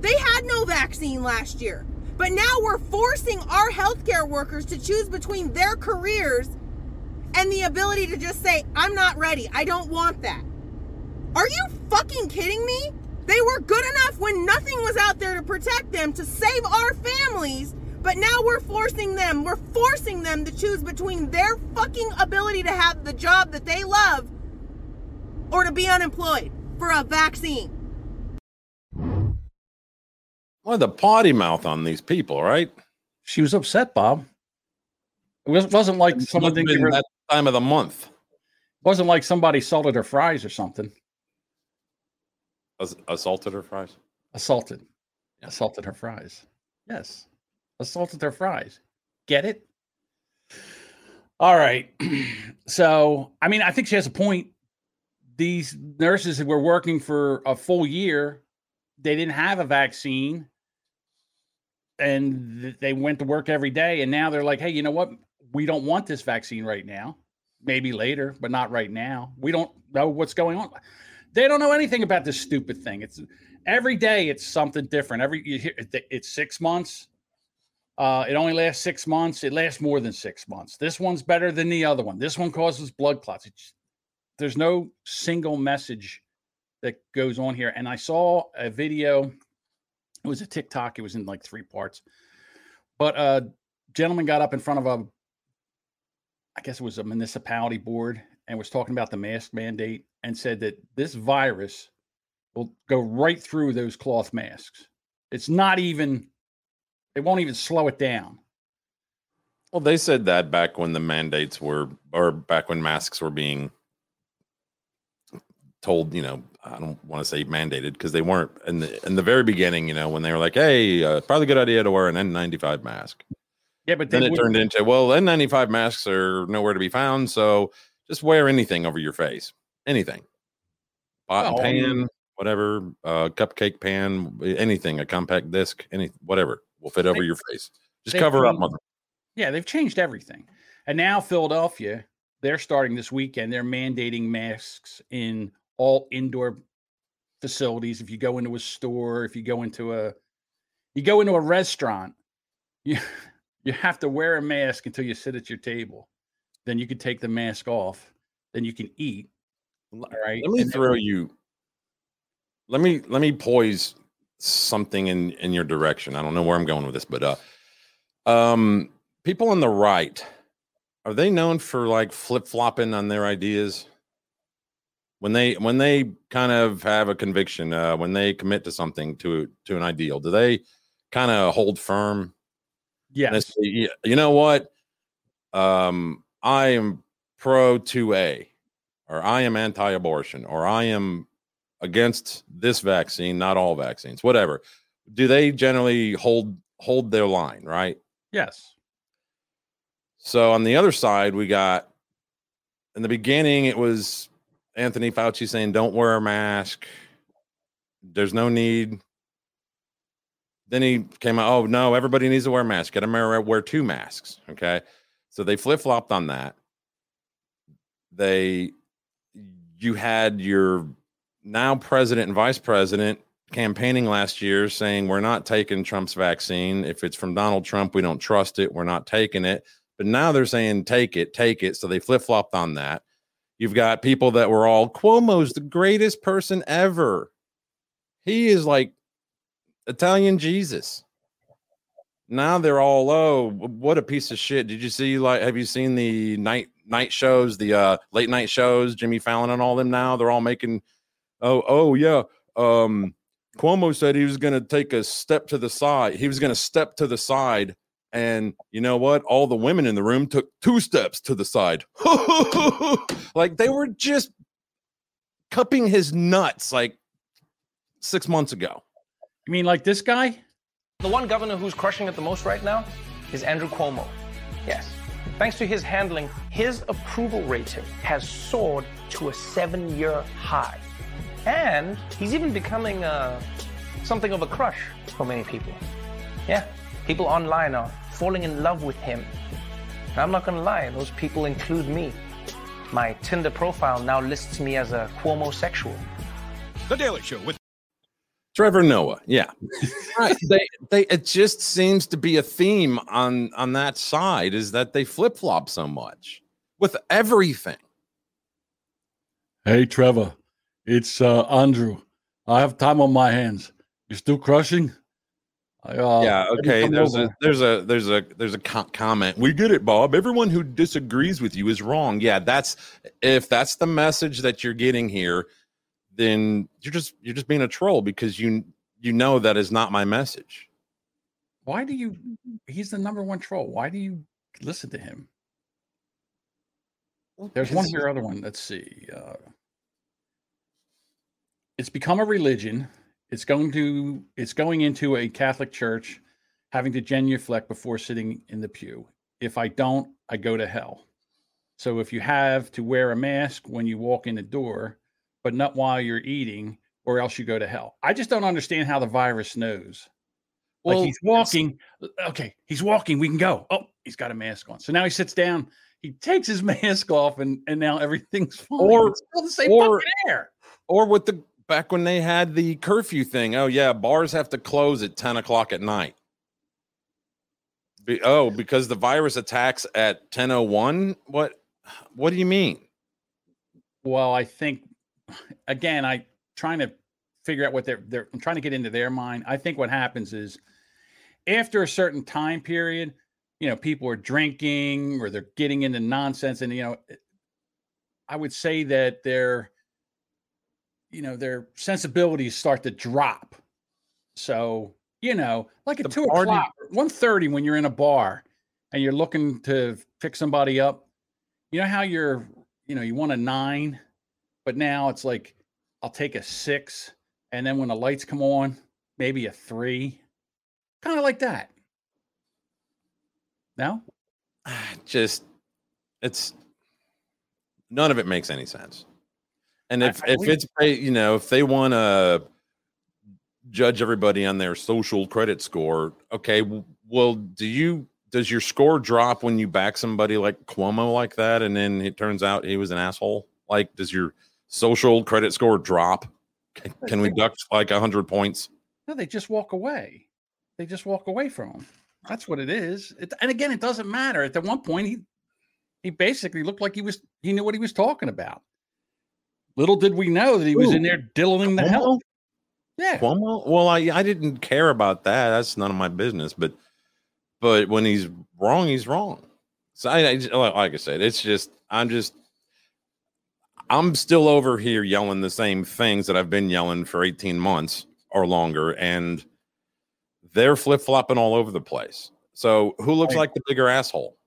[0.00, 1.84] They had no vaccine last year.
[2.16, 6.48] But now we're forcing our healthcare workers to choose between their careers
[7.34, 9.48] and the ability to just say, I'm not ready.
[9.52, 10.42] I don't want that.
[11.34, 12.90] Are you fucking kidding me?
[13.26, 16.94] They were good enough when nothing was out there to protect them to save our
[16.94, 22.64] families but now we're forcing them, we're forcing them to choose between their fucking ability
[22.64, 24.28] to have the job that they love
[25.52, 27.70] or to be unemployed for a vaccine.
[30.64, 32.70] Well, the potty mouth on these people, right?
[33.22, 34.24] She was upset, Bob.
[35.46, 38.06] It wasn't like someone didn't that time of the month.
[38.06, 40.90] It wasn't like somebody salted her fries or something.
[43.08, 43.96] Assaulted her fries.
[44.34, 44.84] Assaulted.
[45.40, 45.48] Yeah.
[45.48, 46.44] Assaulted her fries.
[46.88, 47.26] Yes
[47.82, 48.80] assaulted her fries.
[49.26, 49.66] Get it?
[51.38, 51.90] All right.
[52.66, 54.48] so, I mean, I think she has a point.
[55.36, 58.42] These nurses that were working for a full year,
[58.98, 60.46] they didn't have a vaccine
[61.98, 64.02] and they went to work every day.
[64.02, 65.10] And now they're like, hey, you know what?
[65.52, 67.16] We don't want this vaccine right now.
[67.64, 69.32] Maybe later, but not right now.
[69.38, 70.70] We don't know what's going on.
[71.32, 73.02] They don't know anything about this stupid thing.
[73.02, 73.20] It's
[73.66, 75.22] every day it's something different.
[75.22, 75.72] Every you hear
[76.10, 77.08] it's six months,
[77.98, 79.44] uh, it only lasts six months.
[79.44, 80.76] It lasts more than six months.
[80.76, 82.18] This one's better than the other one.
[82.18, 83.46] This one causes blood clots.
[83.46, 83.74] It's,
[84.38, 86.22] there's no single message
[86.82, 87.72] that goes on here.
[87.76, 89.24] And I saw a video.
[90.24, 90.98] It was a TikTok.
[90.98, 92.02] It was in like three parts.
[92.98, 93.48] But a
[93.94, 95.04] gentleman got up in front of a,
[96.56, 100.36] I guess it was a municipality board, and was talking about the mask mandate and
[100.36, 101.90] said that this virus
[102.54, 104.86] will go right through those cloth masks.
[105.30, 106.28] It's not even
[107.14, 108.38] they won't even slow it down.
[109.72, 113.70] Well, they said that back when the mandates were, or back when masks were being
[115.80, 119.16] told, you know, I don't want to say mandated because they weren't in the in
[119.16, 119.88] the very beginning.
[119.88, 122.16] You know, when they were like, "Hey, uh, probably a good idea to wear an
[122.16, 123.24] N95 mask."
[123.86, 127.72] Yeah, but then it turned into, "Well, N95 masks are nowhere to be found, so
[128.06, 129.52] just wear anything over your face,
[129.86, 130.22] anything,
[131.28, 137.06] pot and pan, whatever, uh, cupcake pan, anything, a compact disc, any whatever." will fit
[137.06, 137.70] over they, your face.
[138.04, 138.76] Just cover up, mother.
[139.36, 140.44] Yeah, they've changed everything.
[140.86, 142.04] And now Philadelphia,
[142.42, 143.52] they're starting this weekend.
[143.52, 146.58] They're mandating masks in all indoor
[147.40, 148.00] facilities.
[148.00, 150.12] If you go into a store, if you go into a
[150.94, 152.14] you go into a restaurant,
[152.84, 152.98] you
[153.64, 156.08] you have to wear a mask until you sit at your table.
[156.66, 158.12] Then you can take the mask off.
[158.52, 159.28] Then you can eat.
[159.92, 160.42] All right.
[160.46, 161.30] Let me throw you.
[162.68, 163.94] Let me let me poise
[164.38, 166.16] something in in your direction.
[166.16, 167.36] I don't know where I'm going with this, but uh,
[168.26, 168.90] um,
[169.24, 170.24] people on the right
[171.04, 173.86] are they known for like flip flopping on their ideas?
[175.18, 179.16] When they when they kind of have a conviction, uh, when they commit to something
[179.16, 180.60] to to an ideal, do they
[181.10, 182.34] kind of hold firm?
[183.10, 183.48] Yes.
[183.48, 184.72] say, "Yeah, you know what?
[185.52, 187.04] Um, I am
[187.38, 188.48] pro 2A,
[189.12, 191.28] or I am anti abortion, or I am
[191.82, 194.62] against this vaccine, not all vaccines, whatever.
[195.12, 197.98] Do they generally hold hold their line, right?
[198.32, 198.74] Yes.
[200.16, 201.90] So on the other side, we got
[202.96, 204.30] in the beginning, it was
[204.76, 206.86] Anthony Fauci saying, don't wear a mask.
[208.02, 209.00] There's no need.
[210.68, 212.94] Then he came out, oh, no, everybody needs to wear a mask.
[212.94, 214.40] Get them to wear two masks.
[214.48, 214.80] Okay.
[215.28, 216.56] So they flip flopped on that.
[218.10, 218.72] They,
[219.82, 220.86] you had your
[221.44, 223.18] now president and vice president
[223.52, 226.84] campaigning last year saying, we're not taking Trump's vaccine.
[226.84, 228.72] If it's from Donald Trump, we don't trust it.
[228.72, 229.64] We're not taking it.
[229.98, 231.76] But now they're saying, take it, take it.
[231.76, 233.02] So they flip flopped on that.
[233.58, 237.30] You've got people that were all Cuomo's the greatest person ever.
[238.24, 238.92] He is like
[239.86, 241.04] Italian Jesus.
[242.28, 244.66] Now they're all, oh, what a piece of shit.
[244.66, 248.48] Did you see like have you seen the night night shows, the uh late night
[248.48, 250.16] shows, Jimmy Fallon and all them now?
[250.16, 250.82] They're all making
[251.40, 252.22] oh, oh yeah.
[252.54, 253.14] Um
[253.58, 256.14] Cuomo said he was gonna take a step to the side.
[256.14, 257.74] He was gonna step to the side
[258.12, 259.22] and you know what?
[259.24, 261.84] All the women in the room took two steps to the side.
[263.34, 264.30] like they were just
[265.50, 266.98] cupping his nuts like
[268.00, 268.82] six months ago.
[269.46, 270.38] You mean like this guy?
[271.00, 272.84] The one governor who's crushing it the most right now
[273.32, 274.06] is Andrew Cuomo.
[274.66, 274.91] Yes.
[275.42, 280.78] Thanks to his handling, his approval rating has soared to a seven year high.
[281.46, 283.42] And he's even becoming uh,
[284.04, 284.78] something of a crush
[285.16, 285.72] for many people.
[286.46, 286.64] Yeah,
[287.08, 289.26] people online are falling in love with him.
[290.10, 292.12] And I'm not gonna lie, those people include me.
[292.92, 295.96] My Tinder profile now lists me as a Cuomo sexual.
[296.88, 297.58] The Daily Show with
[298.54, 299.50] Trevor Noah, yeah,
[300.18, 300.36] right.
[300.48, 304.92] They, they, it just seems to be a theme on on that side is that
[304.92, 306.42] they flip flop so much
[306.78, 307.78] with everything.
[309.64, 310.34] Hey, Trevor,
[310.84, 312.02] it's uh, Andrew.
[312.46, 313.72] I have time on my hands.
[314.08, 314.92] You still crushing?
[315.84, 316.86] I, uh, yeah, okay.
[316.86, 317.24] There's over.
[317.24, 319.38] a there's a there's a there's a co- comment.
[319.38, 320.14] We get it, Bob.
[320.14, 322.20] Everyone who disagrees with you is wrong.
[322.20, 322.76] Yeah, that's
[323.22, 325.46] if that's the message that you're getting here,
[326.16, 328.64] then you're just you're just being a troll because you
[329.00, 330.68] you know that is not my message.
[331.64, 332.16] Why do you?
[332.66, 333.68] He's the number one troll.
[333.68, 334.24] Why do you
[334.60, 335.28] listen to him?
[337.54, 338.40] There's one here, other one.
[338.40, 339.06] Let's see.
[339.14, 339.34] Uh,
[341.78, 342.88] it's become a religion.
[343.30, 344.22] It's going to.
[344.36, 346.20] It's going into a Catholic church,
[346.70, 349.06] having to genuflect before sitting in the pew.
[349.40, 351.06] If I don't, I go to hell.
[351.76, 354.98] So if you have to wear a mask when you walk in the door,
[355.44, 357.96] but not while you're eating, or else you go to hell.
[358.02, 360.08] I just don't understand how the virus knows.
[360.84, 361.78] Like Well, he's walking.
[362.02, 363.18] Uh, okay, he's walking.
[363.18, 363.66] We can go.
[363.70, 364.80] Oh, he's got a mask on.
[364.80, 365.68] So now he sits down.
[366.00, 368.80] He takes his mask off, and and now everything's fine.
[368.80, 370.50] Or- it's still the same or- fucking air.
[370.88, 373.54] or with the back when they had the curfew thing.
[373.54, 376.14] Oh yeah, bars have to close at ten o'clock at night.
[378.04, 381.14] Be, oh, because the virus attacks at ten oh one.
[381.26, 381.54] What?
[382.16, 382.80] What do you mean?
[384.02, 384.82] Well, I think
[385.68, 386.92] again, I trying to
[387.44, 389.44] figure out what they're they're I'm trying to get into their mind.
[389.46, 390.58] I think what happens is
[391.46, 393.14] after a certain time period,
[393.60, 397.14] you know, people are drinking or they're getting into nonsense, and you know, eh,
[398.28, 399.70] I would say that their
[401.10, 403.54] you know their sensibilities start to drop.
[404.36, 407.90] So you know, like at The two party- o'clock, one thirty, when you're in a
[407.90, 408.44] bar
[408.92, 411.08] and you're looking to pick somebody up,
[411.70, 412.48] you know how you're,
[412.86, 413.98] you know, you want a nine,
[414.64, 415.54] but now it's like
[416.02, 417.12] I'll take a six,
[417.52, 418.76] and then when the lights come on,
[419.18, 420.20] maybe a three,
[421.02, 421.70] kind of like that.
[423.76, 424.02] No,
[425.06, 425.44] Just
[426.20, 426.54] it's
[427.90, 429.04] none of it makes any sense.
[429.90, 432.44] And if I if it's you know if they want to
[433.70, 436.62] judge everybody on their social credit score, okay.
[437.08, 441.62] Well, do you does your score drop when you back somebody like Cuomo like that,
[441.62, 443.46] and then it turns out he was an asshole?
[443.68, 444.34] Like, does your
[444.72, 446.26] social credit score drop?
[446.74, 448.68] Can, can we duct like hundred points?
[449.06, 450.26] no, they just walk away.
[450.78, 451.86] They just walk away from him.
[452.28, 453.12] That's what it is.
[453.20, 454.42] It, and again, it doesn't matter.
[454.42, 455.18] At the one point, he
[456.02, 458.62] he basically looked like he was he knew what he was talking about.
[459.76, 462.18] Little did we know that he was in there diddling the hell.
[462.98, 463.18] Yeah.
[463.18, 463.66] Cuomo?
[463.66, 465.50] Well, I I didn't care about that.
[465.50, 466.52] That's none of my business.
[466.54, 466.72] But
[467.60, 468.28] but when he's
[468.60, 469.44] wrong, he's wrong.
[469.94, 472.34] So I, I just- like I said, it's just I'm just
[473.92, 478.06] I'm still over here yelling the same things that I've been yelling for 18 months
[478.30, 479.44] or longer, and
[480.54, 482.30] they're flip flopping all over the place.
[482.54, 484.38] So who looks like the bigger asshole?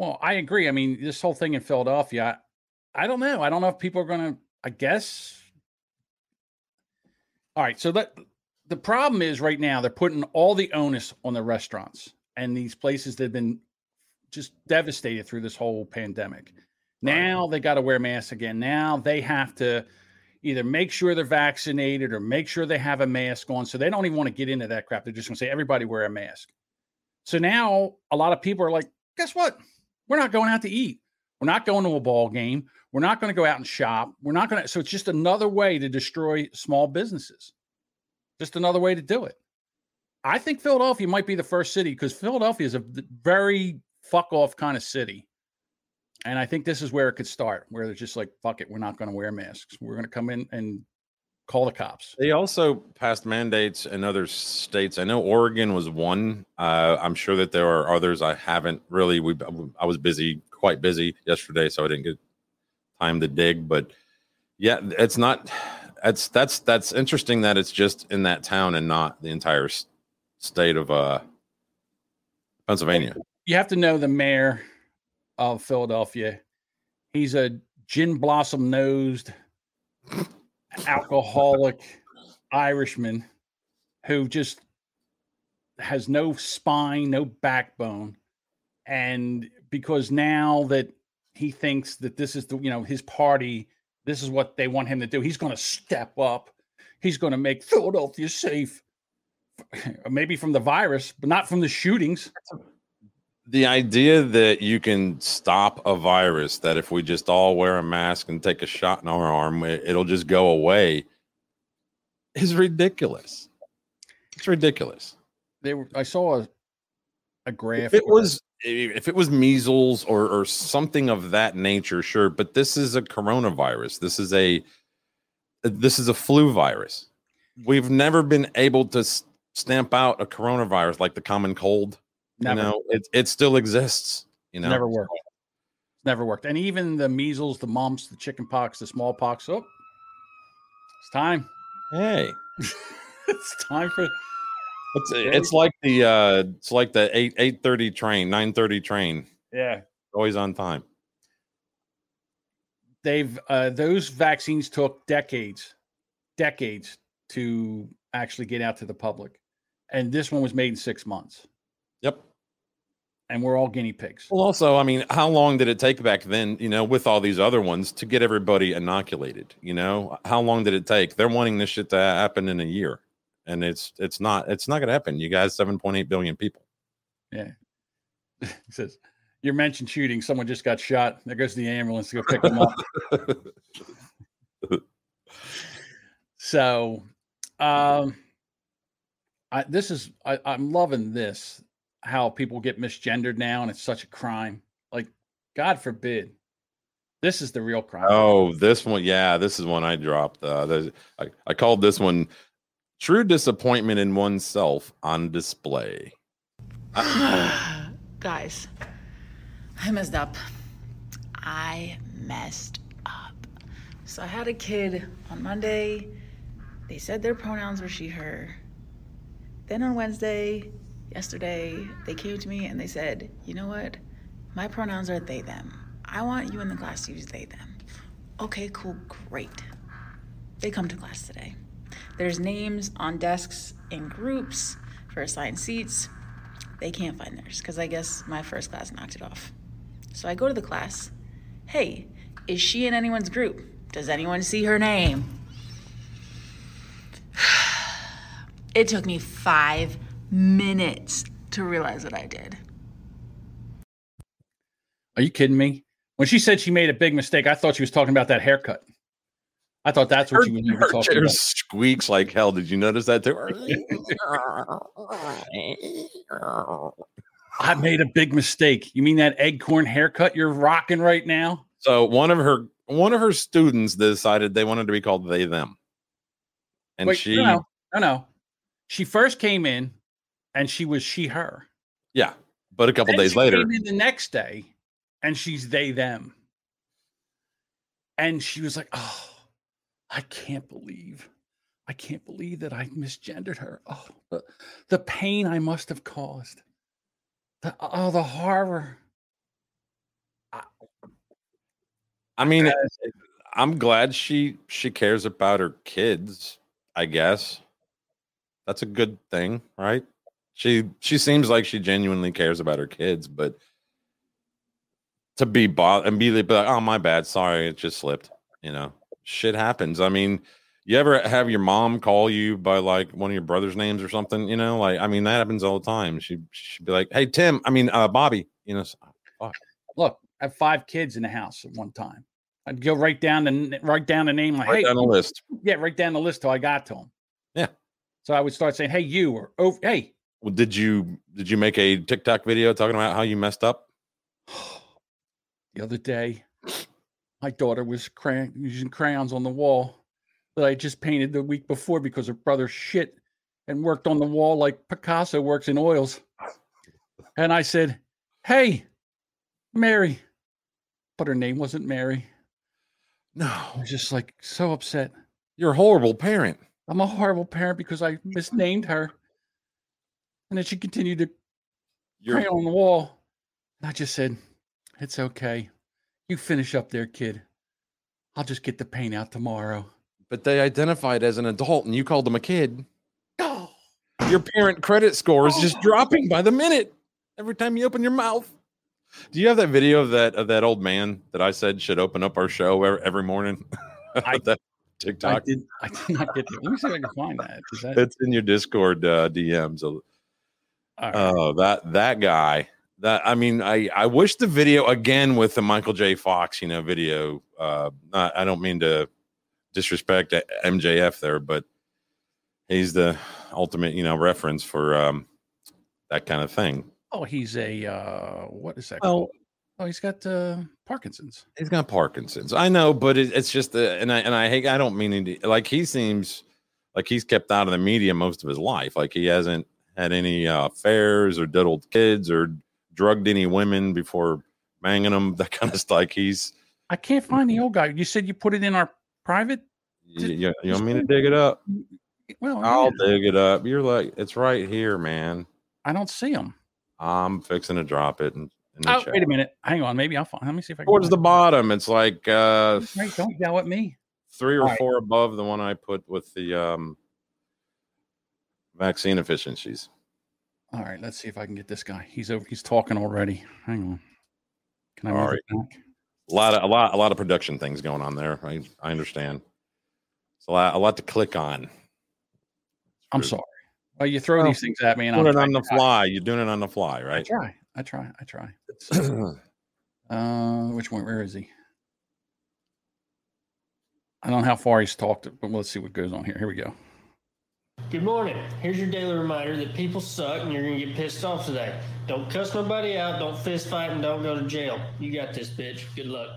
[0.00, 0.66] Well, I agree.
[0.66, 2.40] I mean, this whole thing in Philadelphia,
[2.96, 3.42] I, I don't know.
[3.42, 5.40] I don't know if people are going to, I guess.
[7.54, 7.78] All right.
[7.78, 8.12] So that
[8.66, 12.74] the problem is right now, they're putting all the onus on the restaurants and these
[12.74, 13.60] places that have been
[14.32, 16.52] just devastated through this whole pandemic.
[17.02, 18.58] Now they got to wear masks again.
[18.58, 19.84] Now they have to
[20.42, 23.66] either make sure they're vaccinated or make sure they have a mask on.
[23.66, 25.04] So they don't even want to get into that crap.
[25.04, 26.50] They're just going to say, everybody wear a mask.
[27.24, 29.58] So now a lot of people are like, guess what?
[30.08, 31.00] We're not going out to eat.
[31.40, 32.66] We're not going to a ball game.
[32.92, 34.12] We're not going to go out and shop.
[34.22, 34.68] We're not going to.
[34.68, 37.52] So it's just another way to destroy small businesses.
[38.38, 39.36] Just another way to do it.
[40.24, 42.84] I think Philadelphia might be the first city because Philadelphia is a
[43.22, 45.26] very fuck off kind of city.
[46.24, 48.70] And I think this is where it could start, where they're just like, fuck it,
[48.70, 49.76] we're not going to wear masks.
[49.80, 50.82] We're going to come in and
[51.46, 52.14] call the cops.
[52.18, 54.98] They also passed mandates in other states.
[54.98, 56.46] I know Oregon was one.
[56.58, 58.22] Uh, I'm sure that there are others.
[58.22, 59.20] I haven't really.
[59.20, 59.36] We
[59.80, 62.18] I was busy, quite busy yesterday, so I didn't get
[63.00, 63.68] time to dig.
[63.68, 63.92] But
[64.58, 65.50] yeah, it's not.
[66.02, 69.68] That's that's that's interesting that it's just in that town and not the entire
[70.38, 71.20] state of uh,
[72.66, 73.14] Pennsylvania.
[73.46, 74.62] you have to know the mayor
[75.38, 76.40] of Philadelphia.
[77.12, 79.32] He's a gin blossom nosed
[80.86, 81.80] alcoholic
[82.52, 83.24] Irishman
[84.06, 84.60] who just
[85.78, 88.16] has no spine, no backbone.
[88.86, 90.92] And because now that
[91.34, 93.68] he thinks that this is the, you know, his party,
[94.04, 96.50] this is what they want him to do, he's going to step up.
[97.00, 98.82] He's going to make Philadelphia safe.
[100.08, 102.32] Maybe from the virus, but not from the shootings.
[103.46, 107.82] The idea that you can stop a virus that if we just all wear a
[107.82, 111.04] mask and take a shot in our arm it- it'll just go away
[112.34, 113.48] is ridiculous.
[114.36, 115.16] It's ridiculous.
[115.60, 116.48] They were, I saw a,
[117.46, 117.92] a graph.
[117.92, 122.54] if it was if it was measles or or something of that nature sure but
[122.54, 123.98] this is a coronavirus.
[124.00, 124.64] This is a
[125.62, 127.06] this is a flu virus.
[127.66, 129.04] We've never been able to
[129.54, 131.98] stamp out a coronavirus like the common cold
[132.42, 132.60] Never.
[132.60, 135.10] you know it, it still exists you know never worked.
[136.04, 136.46] Never worked.
[136.46, 139.48] And even the measles, the mumps, the chicken pox, the smallpox.
[139.48, 141.48] Oh, it's time.
[141.92, 142.30] hey
[143.28, 144.04] it's time for.
[144.94, 149.26] It's it's like the uh it's like the eight eight thirty train, nine thirty train,
[149.52, 149.80] Yeah.
[150.12, 150.82] always on time.
[153.04, 155.74] They've uh, those vaccines took decades,
[156.36, 156.98] decades
[157.30, 159.40] to actually get out to the public,
[159.92, 161.46] and this one was made in six months.
[162.02, 162.22] Yep.
[163.32, 164.26] And we're all guinea pigs.
[164.30, 166.58] Well, also, I mean, how long did it take back then?
[166.60, 169.54] You know, with all these other ones to get everybody inoculated?
[169.62, 171.16] You know, how long did it take?
[171.16, 173.00] They're wanting this shit to happen in a year,
[173.46, 175.18] and it's it's not it's not going to happen.
[175.18, 176.60] You guys, seven point eight billion people.
[177.32, 177.52] Yeah.
[178.40, 178.98] he says,
[179.42, 180.20] you mentioned shooting.
[180.20, 181.20] Someone just got shot.
[181.24, 182.74] There goes the ambulance to go pick them up.
[186.36, 187.02] so,
[187.58, 188.14] um,
[189.50, 191.62] I, this is, I, I'm loving this,
[192.02, 194.60] how people get misgendered now, and it's such a crime.
[194.92, 195.06] Like,
[195.56, 196.32] God forbid.
[197.22, 198.08] This is the real crime.
[198.08, 200.42] Oh, this one, yeah, this is one I dropped.
[200.42, 202.28] Uh, the, I I called this one
[203.00, 206.12] "True Disappointment in Oneself on Display."
[206.94, 208.66] Guys,
[209.80, 210.36] I messed up.
[211.36, 213.34] I messed up.
[214.04, 216.08] So I had a kid on Monday.
[216.88, 218.54] They said their pronouns were she, her.
[219.68, 220.70] Then on Wednesday,
[221.14, 223.96] yesterday, they came to me and they said, you know what?
[224.54, 225.72] My pronouns are they, them.
[226.04, 227.76] I want you in the class to use they, them.
[228.40, 229.62] Okay, cool, great.
[230.60, 231.54] They come to class today.
[232.18, 234.76] There's names on desks in groups
[235.12, 236.08] for assigned seats.
[236.80, 239.52] They can't find theirs because I guess my first class knocked it off.
[240.12, 241.10] So I go to the class.
[241.66, 242.06] Hey,
[242.46, 243.62] is she in anyone's group?
[243.92, 245.24] Does anyone see her name?
[248.74, 249.98] It took me five
[250.32, 252.56] minutes to realize what I did.
[255.16, 255.84] Are you kidding me?
[256.16, 258.40] When she said she made a big mistake, I thought she was talking about that
[258.40, 258.82] haircut.
[259.84, 261.32] I thought that's what Her, she was her talking chair about.
[261.32, 262.52] squeaks like hell.
[262.52, 263.36] Did you notice that too?
[267.60, 268.90] I made a big mistake.
[268.94, 271.66] You mean that eggcorn haircut you're rocking right now?
[271.78, 275.46] So one of her one of her students decided they wanted to be called they
[275.46, 275.76] them.
[276.98, 278.26] and Wait, she no, no, no, no.
[278.86, 279.92] She first came in,
[280.54, 281.66] and she was she her.
[282.14, 282.34] yeah,
[282.76, 284.64] but a couple Then days later, the next day,
[285.22, 286.34] and she's they them.
[288.18, 289.30] And she was like, "Oh,
[290.10, 291.28] I can't believe,
[291.88, 293.80] I can't believe that I misgendered her.
[293.86, 294.42] Oh, the,
[294.88, 296.62] the pain I must have caused.
[297.62, 298.98] The, oh, the horror.
[302.38, 302.72] I mean,
[303.54, 306.58] I'm glad she she cares about her kids.
[306.96, 307.60] I guess
[308.66, 310.04] that's a good thing, right?
[310.54, 313.56] She she seems like she genuinely cares about her kids, but
[315.38, 318.30] to be bought and be like, oh my bad, sorry, it just slipped.
[318.62, 318.92] You know,
[319.22, 319.98] shit happens.
[320.00, 320.40] I mean,
[320.84, 324.08] you ever have your mom call you by like one of your brother's names or
[324.08, 324.48] something?
[324.48, 326.20] You know, like I mean that happens all the time.
[326.20, 328.46] She she'd be like, hey Tim, I mean uh Bobby.
[328.64, 328.98] You know, so-
[329.40, 329.54] fuck.
[329.96, 332.24] Look, I have five kids in the house at one time.
[332.66, 335.42] I'd go right down the write down the name like, Write hey, down the list.
[335.62, 337.10] yeah, right down the list till I got to them.
[337.54, 337.66] Yeah.
[338.22, 341.56] So I would start saying, "Hey, you," or "Oh, hey." Well, did you did you
[341.56, 343.88] make a TikTok video talking about how you messed up?
[345.74, 346.44] The other day,
[347.40, 350.04] my daughter was crayon, using crayons on the wall
[350.56, 353.16] that I just painted the week before because her brother shit
[353.68, 356.20] and worked on the wall like Picasso works in oils.
[357.36, 358.00] And I said,
[358.44, 358.84] "Hey,
[359.72, 360.18] Mary,"
[361.16, 362.26] but her name wasn't Mary.
[363.36, 365.12] No, I was just like so upset.
[365.56, 366.58] You're a horrible parent.
[366.88, 369.12] I'm a horrible parent because I misnamed her.
[370.52, 371.30] And then she continued to
[372.20, 373.18] You're crayon on the wall.
[373.80, 374.36] And I just said,
[375.00, 375.70] It's okay.
[376.28, 377.40] You finish up there, kid.
[378.36, 379.86] I'll just get the paint out tomorrow.
[380.28, 382.84] but they identified as an adult and you called them a kid.
[383.38, 383.70] Oh,
[384.28, 386.92] Your parent credit score is just dropping by the minute
[387.38, 388.46] every time you open your mouth.
[389.30, 391.98] Do you have that video of that of that old man that I said should
[391.98, 393.64] open up our show every, every morning?
[394.16, 395.44] I- that I TikTok.
[395.46, 396.60] did I did not get that.
[396.62, 397.60] Let me see if I can find that.
[397.72, 399.82] Is that It's in your Discord uh, DMs.
[399.82, 400.00] all
[401.00, 401.14] right.
[401.14, 402.68] Oh, that that guy.
[402.98, 406.14] That I mean, I I wish the video again with the Michael J.
[406.14, 407.42] Fox, you know, video.
[407.58, 409.08] Uh, not, I don't mean to
[409.74, 410.34] disrespect
[410.64, 411.64] MJF there, but
[412.68, 413.16] he's the
[413.52, 415.26] ultimate, you know, reference for um
[416.10, 416.84] that kind of thing.
[417.10, 419.30] oh, he's a uh what is that Well- called?
[419.78, 421.46] Oh, he's got uh Parkinson's.
[421.58, 422.52] He's got Parkinson's.
[422.52, 424.66] I know, but it, it's just the and I and I hate.
[424.66, 426.44] I don't mean to, like he seems
[426.94, 428.94] like he's kept out of the media most of his life.
[428.94, 429.66] Like he hasn't
[429.96, 432.54] had any uh, affairs or diddled kids or
[432.94, 434.42] drugged any women before
[434.80, 435.34] banging them.
[435.36, 435.96] That kind of stuff.
[435.96, 436.52] Like he's.
[436.90, 437.86] I can't find the old guy.
[437.86, 438.90] You said you put it in our
[439.24, 439.60] private?
[440.04, 441.62] You, you, you want me to dig it up?
[442.40, 443.64] Well, I'll yeah, dig it up.
[443.64, 445.46] You're like it's right here, man.
[445.84, 446.54] I don't see him.
[446.98, 448.48] I'm fixing to drop it the
[448.86, 449.12] Oh, chat.
[449.12, 449.56] wait a minute.
[449.62, 449.96] Hang on.
[449.96, 450.44] Maybe I'll find.
[450.44, 450.86] Let me see if I can.
[450.86, 451.22] Towards the it.
[451.22, 453.96] bottom, it's like uh, Right, don't yell at me.
[454.30, 454.78] three or All right.
[454.78, 456.96] four above the one I put with the um,
[458.82, 459.88] vaccine efficiencies.
[460.72, 462.04] All right, let's see if I can get this guy.
[462.10, 462.44] He's over.
[462.48, 463.44] He's talking already.
[463.64, 464.00] Hang on.
[464.96, 465.78] Can I All back?
[466.30, 468.40] A lot of a lot a lot of production things going on there.
[468.42, 469.40] I I understand.
[470.38, 471.68] It's a lot a lot to click on.
[473.12, 473.42] I'm sorry.
[474.00, 476.06] Well, you throw Well, these things at me, and Doing I'm it on the fly.
[476.06, 477.20] You're doing it on the fly, right?
[477.20, 477.54] I try.
[477.76, 478.10] I try.
[478.20, 478.48] I try.
[480.10, 481.06] Uh, which one?
[481.06, 481.48] Where is he?
[484.22, 486.36] I don't know how far he's talked, but let's see what goes on here.
[486.38, 486.74] Here we go.
[487.90, 488.36] Good morning.
[488.60, 491.78] Here's your daily reminder that people suck and you're gonna get pissed off today.
[492.06, 494.80] Don't cuss nobody out, don't fist fight, and don't go to jail.
[494.98, 495.84] You got this, bitch.
[495.94, 496.30] Good luck.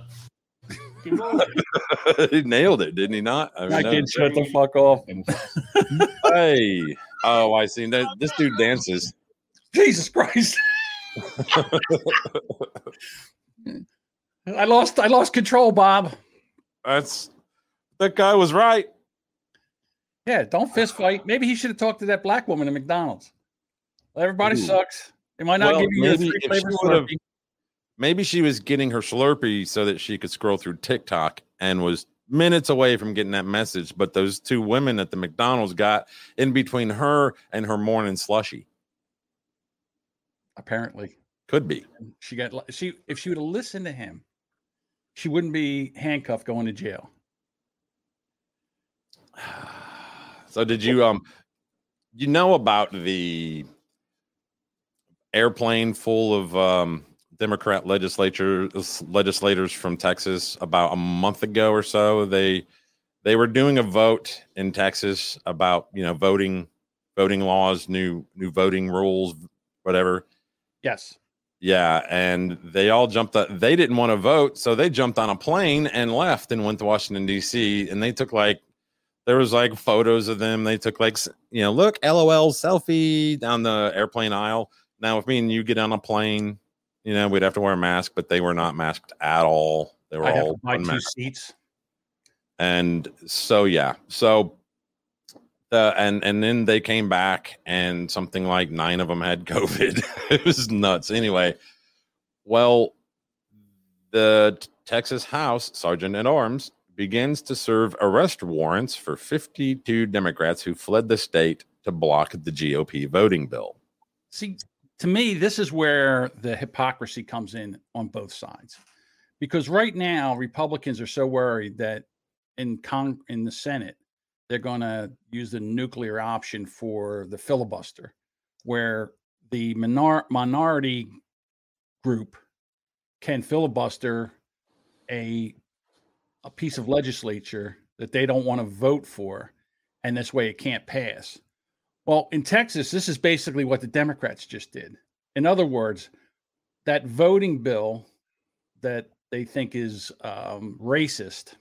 [1.03, 1.47] Good morning.
[2.31, 3.53] he nailed it, didn't he not?
[3.57, 5.05] I I can was shut the fuck off.
[6.33, 7.85] Hey, oh, I see.
[7.85, 9.13] That, this dude dances.
[9.73, 10.57] Jesus Christ!
[14.47, 14.99] I lost.
[14.99, 16.13] I lost control, Bob.
[16.83, 17.29] That's
[17.99, 18.87] that guy was right.
[20.25, 21.25] Yeah, don't fist fight.
[21.25, 23.31] Maybe he should have talked to that black woman at McDonald's.
[24.17, 24.65] Everybody Ooh.
[24.65, 25.11] sucks.
[25.37, 27.17] They might not Well, give you maybe three flavors Slurpee.
[27.97, 32.07] Maybe she was getting her Slurpee so that she could scroll through TikTok and was
[32.27, 33.95] minutes away from getting that message.
[33.95, 36.07] But those two women at the McDonald's got
[36.37, 38.67] in between her and her morning slushy.
[40.57, 41.17] Apparently,
[41.47, 41.85] Could be.
[42.19, 42.73] she got.
[42.73, 44.23] She if she would have listened to him,
[45.13, 47.09] she wouldn't be handcuffed going to jail.
[50.55, 51.23] So did you um
[52.13, 53.65] you know about the
[55.33, 57.05] airplane full of um
[57.37, 58.69] Democrat legislature
[59.05, 62.23] legislators from Texas about a month ago or so?
[62.23, 62.65] They
[63.25, 66.69] they were doing a vote in Texas about you know voting
[67.17, 69.35] voting laws new new voting rules
[69.83, 70.25] whatever.
[70.83, 71.17] Yes.
[71.59, 73.49] yeah and they all jumped up.
[73.49, 76.79] They didn't want to vote so they jumped on a plane and left and went
[76.79, 78.61] to Washington DC and they took like
[79.25, 80.63] there was like photos of them.
[80.63, 81.17] They took like
[81.51, 84.71] you know, look, LOL selfie down the airplane aisle.
[84.99, 86.57] Now, if me and you get on a plane,
[87.03, 89.95] you know, we'd have to wear a mask, but they were not masked at all.
[90.09, 91.53] They were I have all buy two seats.
[92.59, 94.55] and so yeah so
[95.71, 100.03] the and and then they came back and something like nine of them had covid
[100.31, 101.53] it was nuts anyway
[102.45, 102.93] well
[104.11, 110.73] the texas house sergeant at arms begins to serve arrest warrants for 52 democrats who
[110.73, 113.77] fled the state to block the gop voting bill
[114.35, 114.57] See,
[114.99, 118.77] to me, this is where the hypocrisy comes in on both sides.
[119.39, 122.03] Because right now, Republicans are so worried that
[122.57, 123.95] in Cong- in the Senate,
[124.49, 128.13] they're going to use the nuclear option for the filibuster,
[128.63, 129.11] where
[129.51, 131.07] the minor- minority
[132.03, 132.35] group
[133.21, 134.33] can filibuster
[135.09, 135.55] a
[136.45, 139.51] a piece of legislature that they don't want to vote for,
[140.03, 141.39] and this way it can't pass.
[142.05, 144.95] Well, in Texas, this is basically what the Democrats just did.
[145.35, 146.09] In other words,
[146.85, 148.05] that voting bill
[148.81, 151.55] that they think is um, racist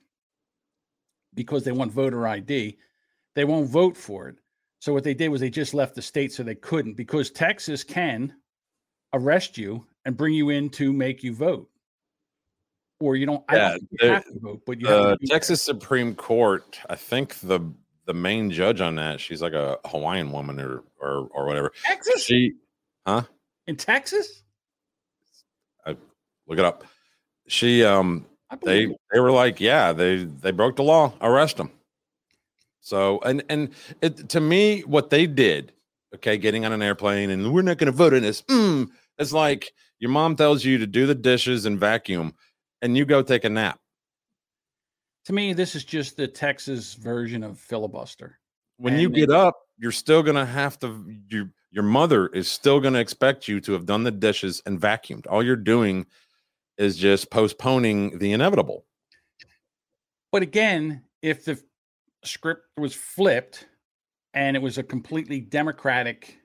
[1.32, 2.78] because they want voter ID,
[3.34, 4.36] they won't vote for it.
[4.80, 7.82] So what they did was they just left the state so they couldn't because Texas
[7.82, 8.34] can
[9.14, 11.70] arrest you and bring you in to make you vote.
[13.00, 15.10] Or you don't, I Yeah, don't think you the- have to vote, but you the
[15.12, 15.36] to be there.
[15.36, 17.60] Texas Supreme Court, I think the
[18.06, 21.72] the main judge on that, she's like a Hawaiian woman or or or whatever.
[21.84, 22.22] Texas?
[22.22, 22.52] She,
[23.06, 23.22] huh?
[23.66, 24.42] in Texas.
[25.86, 25.96] I
[26.46, 26.84] look it up.
[27.48, 28.26] She, um,
[28.62, 31.70] they they were like, yeah, they they broke the law, arrest them.
[32.80, 33.70] So and and
[34.02, 35.72] it to me, what they did,
[36.14, 38.42] okay, getting on an airplane and we're not going to vote on this.
[38.42, 38.88] Mm,
[39.18, 42.34] it's like your mom tells you to do the dishes and vacuum,
[42.84, 43.80] and you go take a nap.
[45.24, 48.38] To me, this is just the Texas version of filibuster.
[48.76, 51.02] when you get up, you're still gonna have to.
[51.30, 55.26] You, your mother is still gonna expect you to have done the dishes and vacuumed.
[55.28, 56.04] All you're doing
[56.76, 58.84] is just postponing the inevitable.
[60.30, 61.58] But again, if the
[62.22, 63.66] script was flipped
[64.34, 66.38] and it was a completely democratic,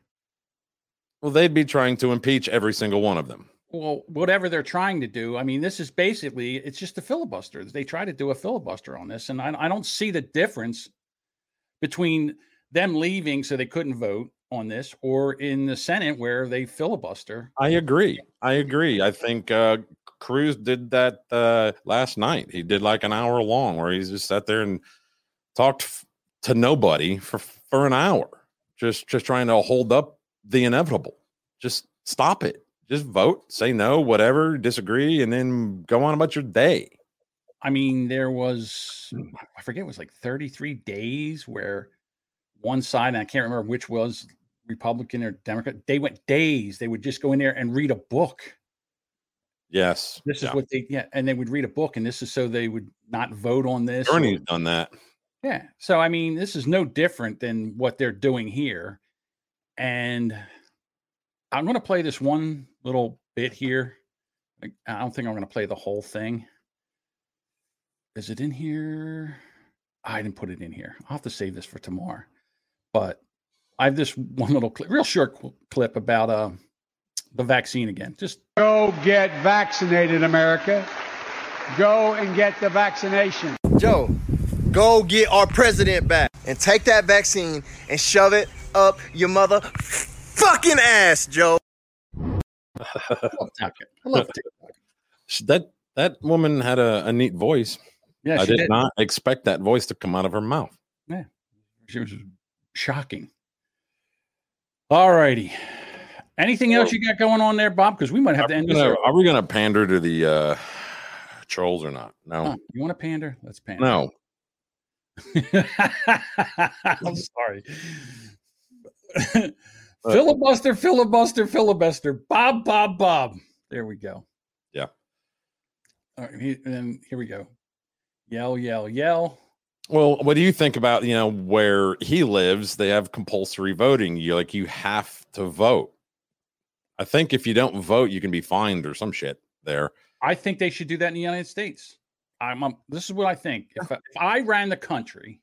[1.21, 3.49] Well, they'd be trying to impeach every single one of them.
[3.71, 7.63] Well, whatever they're trying to do, I mean, this is basically it's just a filibuster.
[7.63, 10.89] They try to do a filibuster on this, and I, I don't see the difference
[11.81, 12.35] between
[12.71, 17.51] them leaving so they couldn't vote on this or in the Senate where they filibuster.
[17.59, 18.19] I agree.
[18.41, 19.01] I agree.
[19.01, 19.77] I think uh,
[20.19, 22.49] Cruz did that uh, last night.
[22.51, 24.79] He did like an hour long where he just sat there and
[25.55, 26.05] talked f-
[26.43, 28.29] to nobody for for an hour,
[28.77, 31.17] just just trying to hold up the inevitable.
[31.59, 32.65] Just stop it.
[32.89, 36.89] Just vote, say no, whatever, disagree, and then go on about your day.
[37.61, 39.35] I mean, there was hmm.
[39.57, 41.89] I forget it was like 33 days where
[42.61, 44.27] one side, and I can't remember which was
[44.67, 46.77] Republican or Democrat, they went days.
[46.77, 48.55] They would just go in there and read a book.
[49.71, 50.49] Yes, This yeah.
[50.49, 52.67] is what they yeah, and they would read a book, and this is so they
[52.67, 54.09] would not vote on this.
[54.09, 54.91] Bernie's done that.
[55.43, 55.63] Yeah.
[55.77, 58.99] So I mean, this is no different than what they're doing here.
[59.77, 60.37] And
[61.51, 63.95] I'm going to play this one little bit here.
[64.61, 66.45] I don't think I'm going to play the whole thing.
[68.15, 69.37] Is it in here?
[70.03, 70.95] I didn't put it in here.
[71.03, 72.23] I'll have to save this for tomorrow.
[72.93, 73.21] But
[73.79, 75.39] I have this one little clip, real short
[75.71, 76.51] clip about uh,
[77.33, 78.15] the vaccine again.
[78.19, 80.85] Just Go get vaccinated, America.
[81.77, 83.55] Go and get the vaccination.
[83.77, 84.09] Joe,
[84.71, 89.61] go get our president back and take that vaccine and shove it up your mother
[90.39, 91.57] fucking ass, Joe.
[92.79, 93.29] I
[94.05, 94.71] love TikTok.
[95.27, 97.77] Sh- That that woman had a, a neat voice.
[98.23, 98.69] Yeah, I did, did.
[98.69, 100.75] not expect that voice to come out of her mouth.
[101.07, 101.23] Yeah.
[101.87, 102.13] She was
[102.73, 103.29] shocking.
[104.89, 105.53] All righty.
[106.37, 107.97] Anything else you got going on there, Bob?
[107.97, 108.77] Because we might have to Are we end this.
[108.77, 108.97] gonna, early.
[109.05, 110.55] are we gonna pander to the uh,
[111.47, 112.13] trolls or not?
[112.25, 113.37] No, Huh, you want to pander?
[113.43, 113.83] Let's pander.
[113.83, 114.11] no.
[116.85, 117.63] I'm sorry.
[120.03, 122.13] filibuster, filibuster, filibuster.
[122.29, 123.37] Bob, Bob, Bob.
[123.69, 124.25] There we go.
[124.73, 124.87] Yeah.
[126.17, 126.41] All right.
[126.41, 127.47] he- And here we go.
[128.29, 129.39] Yell, yell, yell.
[129.89, 132.75] Well, what do you think about you know where he lives?
[132.75, 134.17] They have compulsory voting.
[134.17, 135.91] You like you have to vote.
[136.99, 139.91] I think if you don't vote, you can be fined or some shit there.
[140.21, 141.97] I think they should do that in the United States.
[142.41, 143.71] I'm, um, this is what I think.
[143.75, 145.41] If I, if I ran the country,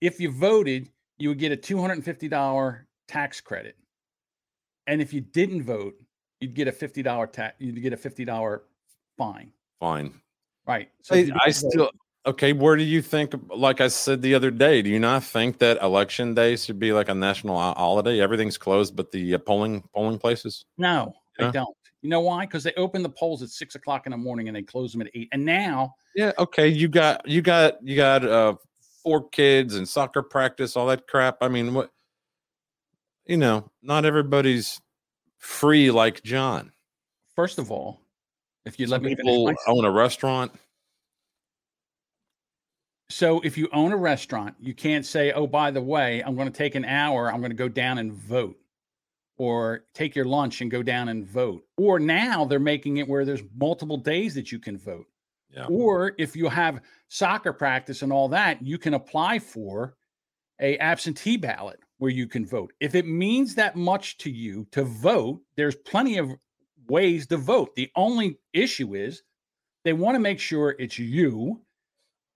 [0.00, 0.88] if you voted,
[1.18, 3.76] you would get a two hundred and fifty dollar tax credit,
[4.86, 5.94] and if you didn't vote,
[6.40, 7.56] you'd get a fifty dollar tax.
[7.58, 8.62] You'd get a fifty dollar
[9.16, 9.52] fine.
[9.80, 10.14] Fine.
[10.66, 10.88] Right.
[11.02, 11.90] So I, I still
[12.26, 13.32] Okay, where do you think?
[13.54, 16.92] Like I said the other day, do you not think that election day should be
[16.92, 18.20] like a national holiday?
[18.20, 20.64] Everything's closed, but the uh, polling polling places.
[20.76, 21.46] No, Yeah.
[21.46, 21.76] they don't.
[22.02, 22.44] You know why?
[22.44, 25.02] Because they open the polls at six o'clock in the morning and they close them
[25.02, 25.28] at eight.
[25.30, 26.32] And now, Yeah.
[26.36, 26.66] Okay.
[26.66, 28.56] You got you got you got uh
[29.04, 31.36] four kids and soccer practice, all that crap.
[31.40, 31.90] I mean, what?
[33.26, 34.80] You know, not everybody's
[35.38, 36.72] free like John.
[37.34, 38.00] first of all,
[38.64, 40.52] if you Some let me people own a restaurant.
[43.08, 46.50] So if you own a restaurant, you can't say, "Oh, by the way, I'm going
[46.50, 47.32] to take an hour.
[47.32, 48.56] I'm going to go down and vote,"
[49.38, 51.64] or take your lunch and go down and vote.
[51.76, 55.06] Or now they're making it where there's multiple days that you can vote.
[55.50, 55.66] Yeah.
[55.66, 59.96] Or if you have soccer practice and all that, you can apply for
[60.60, 62.72] a absentee ballot where you can vote.
[62.80, 66.30] If it means that much to you to vote, there's plenty of
[66.88, 67.74] ways to vote.
[67.74, 69.22] The only issue is
[69.84, 71.60] they want to make sure it's you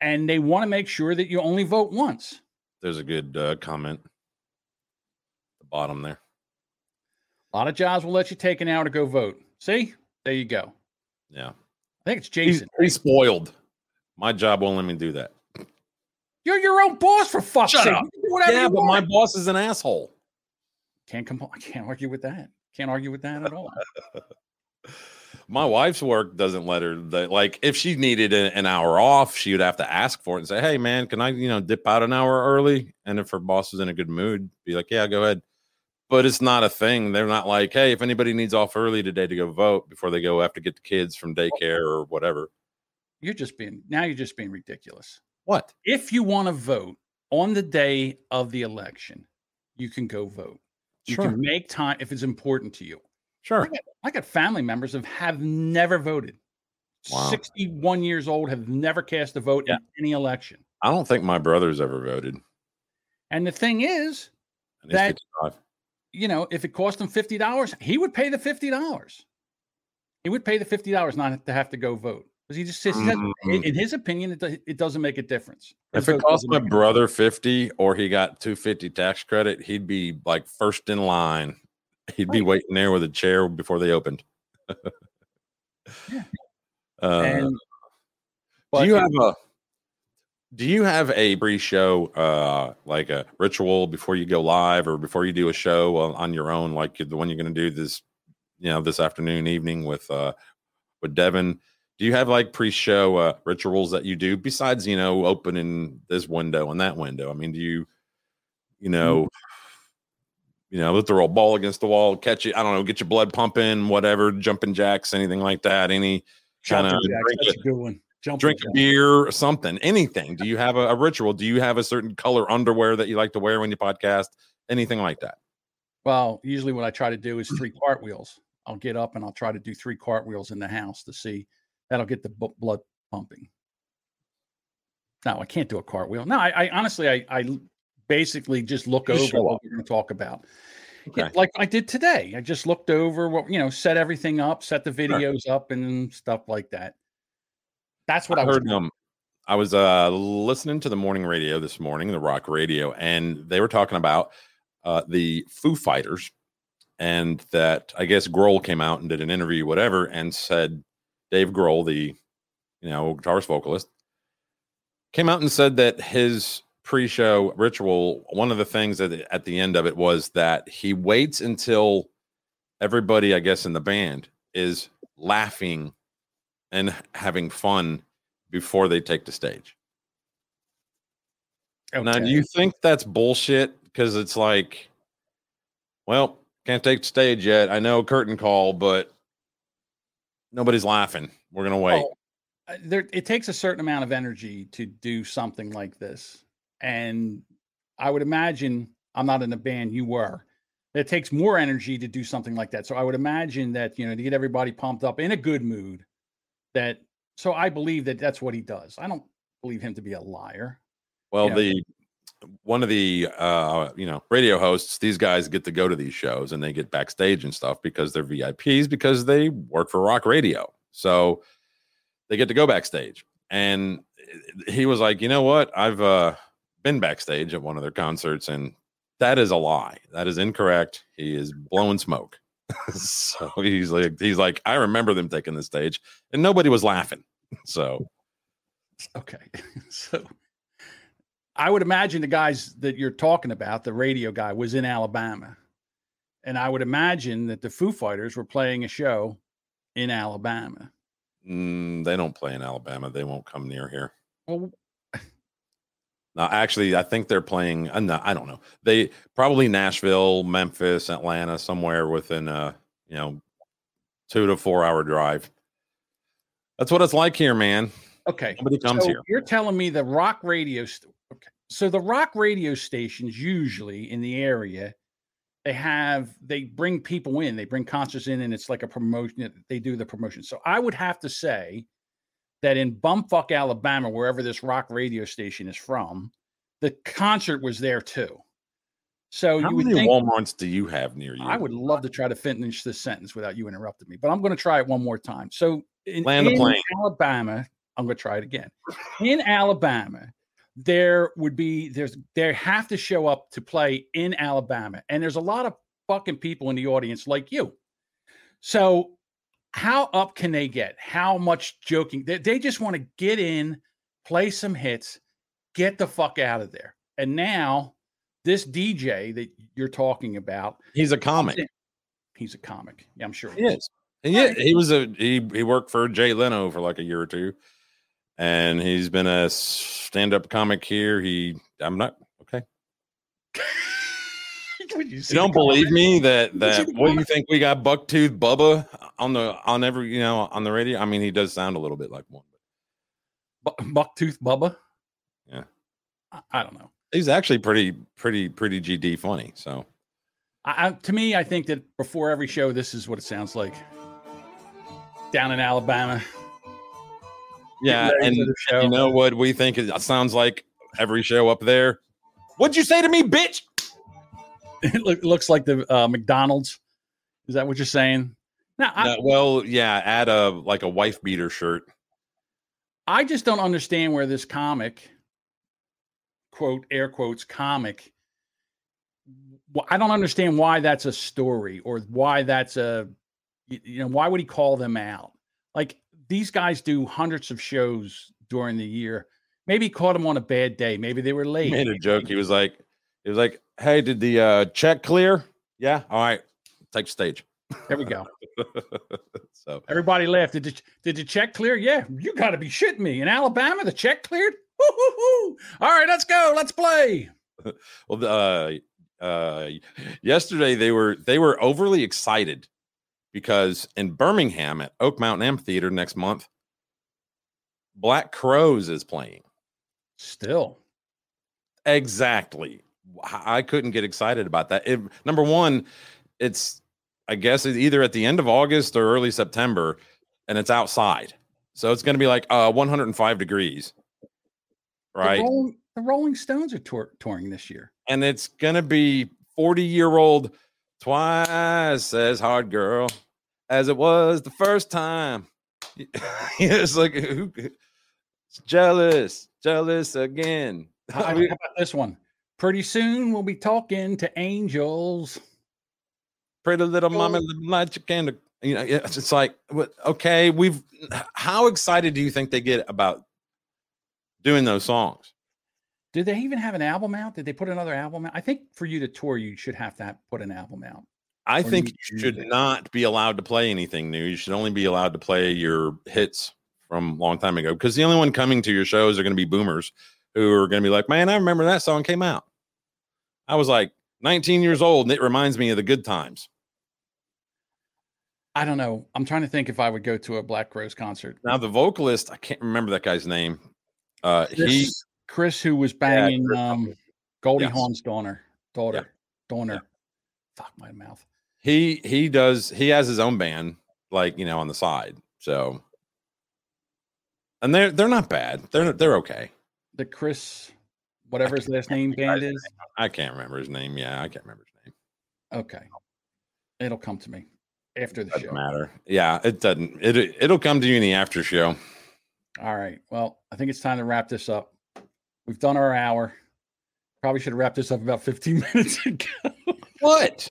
[0.00, 2.40] and they want to make sure that you only vote once.
[2.80, 4.00] There's a good uh, comment.
[5.60, 6.20] The bottom there.
[7.52, 9.40] A lot of jobs will let you take an hour to go vote.
[9.58, 9.94] See?
[10.24, 10.72] There you go.
[11.28, 11.48] Yeah.
[11.50, 11.52] I
[12.10, 12.68] think it's Jason.
[12.78, 13.52] he's spoiled.
[14.16, 15.32] My job won't let me do that.
[16.44, 17.92] You're your own boss for fuck's Shut sake.
[17.92, 18.04] up.
[18.30, 20.14] You can do whatever Yeah, but my boss is an asshole.
[21.08, 22.48] Can't compl- I can't argue with that.
[22.76, 23.70] Can't argue with that at all.
[25.48, 26.94] My wife's work doesn't let her.
[26.94, 30.48] Like, if she needed an hour off, she would have to ask for it and
[30.48, 33.40] say, "Hey, man, can I, you know, dip out an hour early?" And if her
[33.40, 35.42] boss is in a good mood, be like, "Yeah, go ahead."
[36.08, 37.10] But it's not a thing.
[37.10, 40.20] They're not like, "Hey, if anybody needs off early today to go vote before they
[40.20, 42.50] go have to get the kids from daycare or whatever."
[43.20, 45.20] You're just being now you're just being ridiculous.
[45.46, 45.74] What?
[45.84, 46.96] If you want to vote
[47.30, 49.24] on the day of the election,
[49.76, 50.60] you can go vote.
[51.06, 51.30] You Sure.
[51.30, 53.00] can make time if it's important to you.
[53.42, 53.62] Sure.
[53.62, 56.36] I got, I got family members that have never voted.
[57.10, 57.30] Wow.
[57.30, 60.62] 61 years old, have never cast a vote in any election.
[60.82, 62.36] I don't think my brother's ever voted.
[63.30, 64.30] And the thing is
[64.84, 65.60] that 55.
[66.12, 69.24] you know, if it cost him fifty dollars, he would pay the fifty dollars.
[70.24, 72.82] He would pay the fifty dollars not to have to go vote because he just
[72.82, 73.64] says, he says- Mm.
[73.64, 75.72] in his opinion, it, it doesn't make a difference.
[75.92, 80.48] If it cost my brother 50 or he got 250 tax credit, he'd be like
[80.48, 81.54] first in line.
[82.16, 84.24] He'd be waiting there with a chair before they opened.
[87.02, 87.56] Uh, And-
[88.74, 89.34] do you have a
[90.54, 95.24] do you have a pre-show uh like a ritual before you go live or before
[95.24, 97.70] you do a show on, on your own like the one you're going to do
[97.70, 98.02] this
[98.58, 100.34] you know this afternoon evening with uh
[101.00, 101.58] with Devin
[102.00, 106.26] do you have like pre-show uh rituals that you do besides you know opening this
[106.26, 107.30] window and that window?
[107.30, 107.86] I mean do you
[108.80, 109.28] you know
[110.70, 112.98] you know let the roll ball against the wall catch it i don't know get
[113.00, 116.24] your blood pumping whatever jumping jacks anything like that any
[116.66, 118.00] kind of drink, a- a good one.
[118.22, 120.36] Jumping drink a beer or something anything.
[120.36, 121.32] Do you have a, a ritual?
[121.32, 124.26] Do you have a certain color underwear that you like to wear when you podcast?
[124.68, 125.38] Anything like that?
[126.04, 128.38] Well, usually what I try to do is three cartwheels.
[128.66, 131.46] I'll get up and I'll try to do three cartwheels in the house to see
[131.90, 132.80] that'll get the bu- blood
[133.10, 133.48] pumping.
[135.26, 136.24] No, I can't do a cartwheel.
[136.24, 137.44] No, I, I honestly, I
[138.08, 140.46] basically just look over what we're going to talk about.
[141.16, 142.34] Yeah, like I did today.
[142.36, 146.12] I just looked over what you know, set everything up, set the videos up, and
[146.12, 146.94] stuff like that.
[148.06, 148.90] That's what I, I was heard um
[149.46, 153.60] I was uh listening to the morning radio this morning, the rock radio, and they
[153.60, 154.32] were talking about
[154.84, 156.30] uh the Foo Fighters
[156.98, 160.84] and that I guess Grohl came out and did an interview, whatever, and said
[161.30, 162.14] Dave Grohl, the
[162.80, 163.88] you know guitarist vocalist,
[165.12, 169.60] came out and said that his pre-show ritual, one of the things that at the
[169.60, 172.08] end of it was that he waits until
[172.80, 175.92] everybody, I guess, in the band is laughing
[176.72, 178.02] and having fun
[178.50, 179.76] before they take the stage.
[181.92, 183.82] Now, do you think that's bullshit?
[183.84, 184.88] Because it's like,
[186.06, 187.70] well, can't take the stage yet.
[187.70, 189.12] I know curtain call, but
[190.52, 191.30] nobody's laughing.
[191.52, 192.04] We're gonna wait.
[192.68, 196.44] Uh, there it takes a certain amount of energy to do something like this
[196.82, 197.42] and
[197.98, 200.44] i would imagine i'm not in the band you were
[200.94, 204.06] it takes more energy to do something like that so i would imagine that you
[204.06, 206.04] know to get everybody pumped up in a good mood
[206.72, 207.00] that
[207.36, 209.24] so i believe that that's what he does i don't
[209.62, 210.80] believe him to be a liar
[211.32, 211.54] Well, Yeah.
[211.56, 211.84] the
[212.62, 216.14] one of the uh, you know radio hosts, these guys get to go to these
[216.14, 220.26] shows and they get backstage and stuff because they're VIPs because they work for rock
[220.26, 220.72] radio.
[220.92, 221.42] So
[222.28, 223.24] they get to go backstage.
[223.50, 224.00] And
[224.68, 225.76] he was like, you know what?
[225.76, 226.36] I've uh,
[226.82, 228.74] been backstage at one of their concerts, and
[229.18, 229.98] that is a lie.
[230.12, 231.04] That is incorrect.
[231.16, 232.38] He is blowing smoke.
[232.94, 236.00] so he's like, he's like, I remember them taking the stage,
[236.32, 237.24] and nobody was laughing.
[237.64, 238.06] So
[239.16, 239.38] Okay.
[239.90, 240.24] So
[241.60, 245.58] I would imagine the guys that you're talking about, the radio guy, was in Alabama.
[246.42, 249.36] And I would imagine that the Foo Fighters were playing a show
[249.94, 250.90] in Alabama.
[251.46, 253.10] Mm, they don't play in Alabama.
[253.10, 254.12] They won't come near here.
[254.48, 254.72] Well,
[256.34, 257.90] No, actually, I think they're playing.
[257.90, 258.60] Uh, no, I don't know.
[258.84, 262.74] They probably Nashville, Memphis, Atlanta, somewhere within a
[263.06, 263.42] you know
[264.30, 265.50] two to four hour drive.
[266.78, 267.90] That's what it's like here, man.
[268.26, 268.54] Okay.
[268.58, 269.20] Nobody comes so here.
[269.28, 270.86] You're telling me the rock radio.
[270.86, 271.12] St-.
[271.70, 274.94] So the rock radio stations usually in the area,
[275.64, 279.52] they have they bring people in, they bring concerts in, and it's like a promotion.
[279.68, 280.42] They do the promotion.
[280.42, 281.86] So I would have to say
[282.62, 286.30] that in bumfuck Alabama, wherever this rock radio station is from,
[286.80, 288.38] the concert was there too.
[289.30, 291.44] So How you would many think WalMarts do you have near you?
[291.44, 294.40] I would love to try to finish this sentence without you interrupting me, but I'm
[294.40, 295.50] going to try it one more time.
[295.52, 296.82] So in, Land the in plane.
[296.98, 297.64] Alabama,
[297.96, 298.68] I'm going to try it again.
[299.20, 300.32] In Alabama,
[300.84, 305.36] there would be there's they have to show up to play in Alabama, and there's
[305.36, 305.74] a lot of
[306.08, 307.72] fucking people in the audience like you.
[308.60, 309.12] So
[309.72, 310.96] how up can they get?
[310.98, 312.24] How much joking?
[312.24, 313.80] They, they just want to get in,
[314.26, 315.20] play some hits,
[315.74, 316.96] get the fuck out of there.
[317.18, 317.94] And now
[318.44, 321.58] this DJ that you're talking about, He's a comic.
[322.36, 323.06] He's a comic.
[323.16, 323.88] Yeah, I'm sure He is.
[324.22, 327.20] And yeah, he was a he he worked for Jay Leno for like a year
[327.20, 327.54] or two,
[328.40, 331.20] and he's been a stand up comic here.
[331.20, 332.62] He I'm not okay.
[334.96, 338.88] You don't believe me that that what do you think we got Bucktooth Bubba
[339.20, 340.98] on the on every you know on the radio?
[340.98, 342.42] I mean, he does sound a little bit like one.
[343.62, 344.74] but Bucktooth Bubba.
[345.46, 345.62] Yeah,
[346.32, 346.90] I, I don't know.
[347.12, 349.52] He's actually pretty pretty pretty GD funny.
[349.54, 349.86] So
[350.64, 353.54] I, I, to me, I think that before every show, this is what it sounds
[353.54, 353.74] like
[355.30, 356.20] down in Alabama.
[357.82, 358.80] Yeah, and for the show.
[358.82, 360.64] you know what we think it sounds like
[360.98, 362.00] every show up there.
[362.56, 363.62] What'd you say to me, bitch?
[364.82, 366.80] it look, looks like the uh, McDonald's.
[367.48, 368.34] Is that what you're saying?
[368.78, 371.84] Now, I, Uh, well, yeah, add a like a wife beater shirt.
[373.06, 375.10] I just don't understand where this comic,
[376.52, 378.12] quote, air quotes, comic,
[379.74, 383.08] wh- I don't understand why that's a story or why that's a,
[383.68, 385.32] you know, why would he call them out?
[385.74, 385.96] Like
[386.30, 389.26] these guys do hundreds of shows during the year.
[389.66, 390.96] Maybe caught them on a bad day.
[390.96, 391.66] Maybe they were late.
[391.66, 392.26] He made a joke.
[392.26, 392.78] He was like,
[393.24, 395.44] he was like, "Hey, did the uh, check clear?
[395.78, 396.40] Yeah, all right,
[396.92, 397.44] take stage."
[397.88, 398.26] There we go.
[399.52, 400.54] so Everybody laughed.
[400.54, 401.76] Did the, did the check clear?
[401.76, 403.20] Yeah, you got to be shitting me.
[403.20, 404.54] In Alabama, the check cleared?
[404.80, 406.52] All right, let's go.
[406.56, 407.28] Let's play.
[408.08, 408.82] well, the,
[409.20, 409.68] uh, uh,
[410.22, 412.66] yesterday they were they were overly excited
[413.32, 416.48] because in Birmingham at Oak Mountain Amphitheater next month,
[417.96, 419.42] Black Crowes is playing.
[420.16, 420.78] Still,
[421.86, 422.82] exactly.
[423.24, 424.86] I couldn't get excited about that.
[424.86, 425.86] It, number one,
[426.38, 426.80] it's
[427.28, 429.98] I guess it's either at the end of August or early September,
[430.48, 431.34] and it's outside,
[431.74, 433.92] so it's going to be like uh 105 degrees,
[435.14, 435.38] right?
[435.38, 437.92] The Rolling, the Rolling Stones are tour, touring this year.
[438.08, 440.52] and it's gonna be 40 year old
[441.00, 443.08] twice as hard girl
[443.68, 445.46] as it was the first time.
[446.58, 447.52] it's like who
[448.66, 450.88] jealous, jealous again.
[451.10, 452.16] How, about this one?
[452.58, 455.40] Pretty soon we'll be talking to angels.
[456.62, 458.36] Pretty little mama light your candle.
[458.62, 459.54] You know, it's just like
[460.04, 460.82] okay, we've
[461.32, 463.24] how excited do you think they get about
[464.42, 465.32] doing those songs?
[466.12, 467.34] Did they even have an album out?
[467.34, 468.32] Did they put another album out?
[468.34, 471.04] I think for you to tour, you should have to have, put an album out.
[471.46, 472.50] I Or think new you should music.
[472.50, 474.24] not be allowed to play anything new.
[474.24, 476.52] You should only be allowed to play your hits
[476.88, 479.32] from a long time ago because the only one coming to your shows are going
[479.32, 479.92] to be boomers
[480.34, 482.44] who are going to be like, man, I remember that song came out.
[483.48, 483.92] I was like
[484.22, 486.48] 19 years old and it reminds me of the good times.
[488.54, 489.06] I don't know.
[489.14, 491.38] I'm trying to think if I would go to a Black Crowes concert.
[491.44, 493.60] Now, the vocalist, I can't remember that guy's name.
[494.24, 494.88] Uh, he,
[495.30, 496.94] Chris, who was banging Chris um,
[497.40, 497.72] Goldie Yes.
[497.72, 498.42] Hawn's daughter,
[498.74, 499.12] daughter,
[499.48, 499.80] daughter.
[500.56, 501.24] Fuck my mouth.
[501.60, 503.76] he, he does, he has his own band,
[504.10, 505.16] like, you know, on the side.
[505.38, 505.82] So,
[507.62, 508.64] and they're, they're not bad.
[508.72, 509.52] They're, they're okay.
[509.94, 510.72] The Chris,
[511.28, 512.62] whatever his last name band is.
[512.98, 513.96] I can't remember his name.
[513.96, 515.60] Yeah, I can't remember his name.
[515.62, 515.82] Okay,
[516.80, 517.46] it'll come to me
[517.96, 518.52] after the Doesn't show.
[518.54, 518.90] matter.
[519.06, 519.98] Yeah, it doesn't.
[520.02, 521.76] It it'll come to you in the after show.
[522.62, 522.98] All right.
[523.10, 524.74] Well, I think it's time to wrap this up.
[525.50, 526.32] We've done our hour.
[527.22, 529.26] Probably should have wrapped this up about 15 minutes ago.
[529.98, 530.46] What?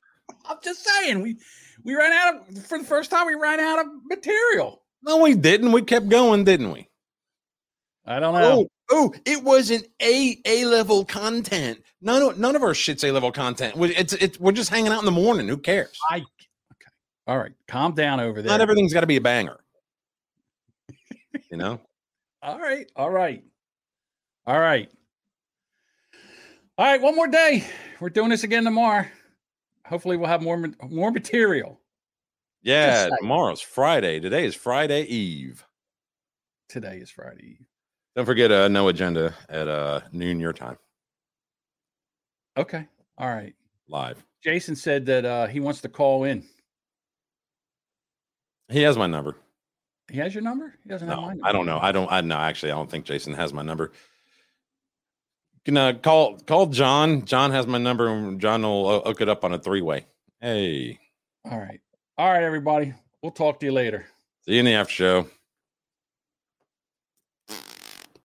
[0.45, 1.37] I'm just saying we
[1.85, 4.81] we ran out of for the first time we ran out of material.
[5.03, 5.71] No, we didn't.
[5.71, 6.89] We kept going, didn't we?
[8.05, 8.67] I don't know.
[8.91, 11.79] Oh, oh, it wasn't a A level content.
[12.01, 13.77] None of none of our shit's A level content.
[13.77, 15.47] We- It's it's we're just hanging out in the morning.
[15.47, 15.97] Who cares?
[16.11, 16.25] I okay.
[17.25, 18.49] All right, calm down over there.
[18.49, 19.61] Not everything's got to be a banger.
[21.49, 21.79] You know.
[22.41, 23.43] All right, all right,
[24.49, 24.89] all right,
[26.79, 26.99] all right.
[26.99, 27.63] One more day.
[27.99, 29.05] We're doing this again tomorrow.
[29.85, 31.79] Hopefully, we'll have more more material.
[32.63, 33.11] Yeah, saying.
[33.21, 34.19] tomorrow's Friday.
[34.19, 35.63] Today is Friday Eve.
[36.67, 37.57] Today is Friday.
[37.59, 37.65] Eve.
[38.15, 40.77] Don't forget uh no agenda at uh noon your time
[42.57, 42.87] Okay,
[43.19, 43.53] all right.
[43.87, 44.25] live.
[44.43, 46.43] Jason said that uh, he wants to call in.
[48.69, 49.35] He has my number.
[50.09, 50.73] He has your number.
[50.83, 51.39] He doesn't have No, mine.
[51.43, 51.77] I don't know.
[51.79, 52.11] I don't.
[52.11, 52.37] I know.
[52.37, 53.91] Actually, I don't think Jason has my number.
[55.69, 57.25] You can uh, call call John.
[57.25, 60.07] John has my number, and John will uh, hook it up on a three way.
[60.41, 60.97] Hey,
[61.45, 61.79] All right,
[62.17, 62.95] all right, everybody.
[63.21, 64.07] We'll talk to you later.
[64.47, 65.27] see you in the after show.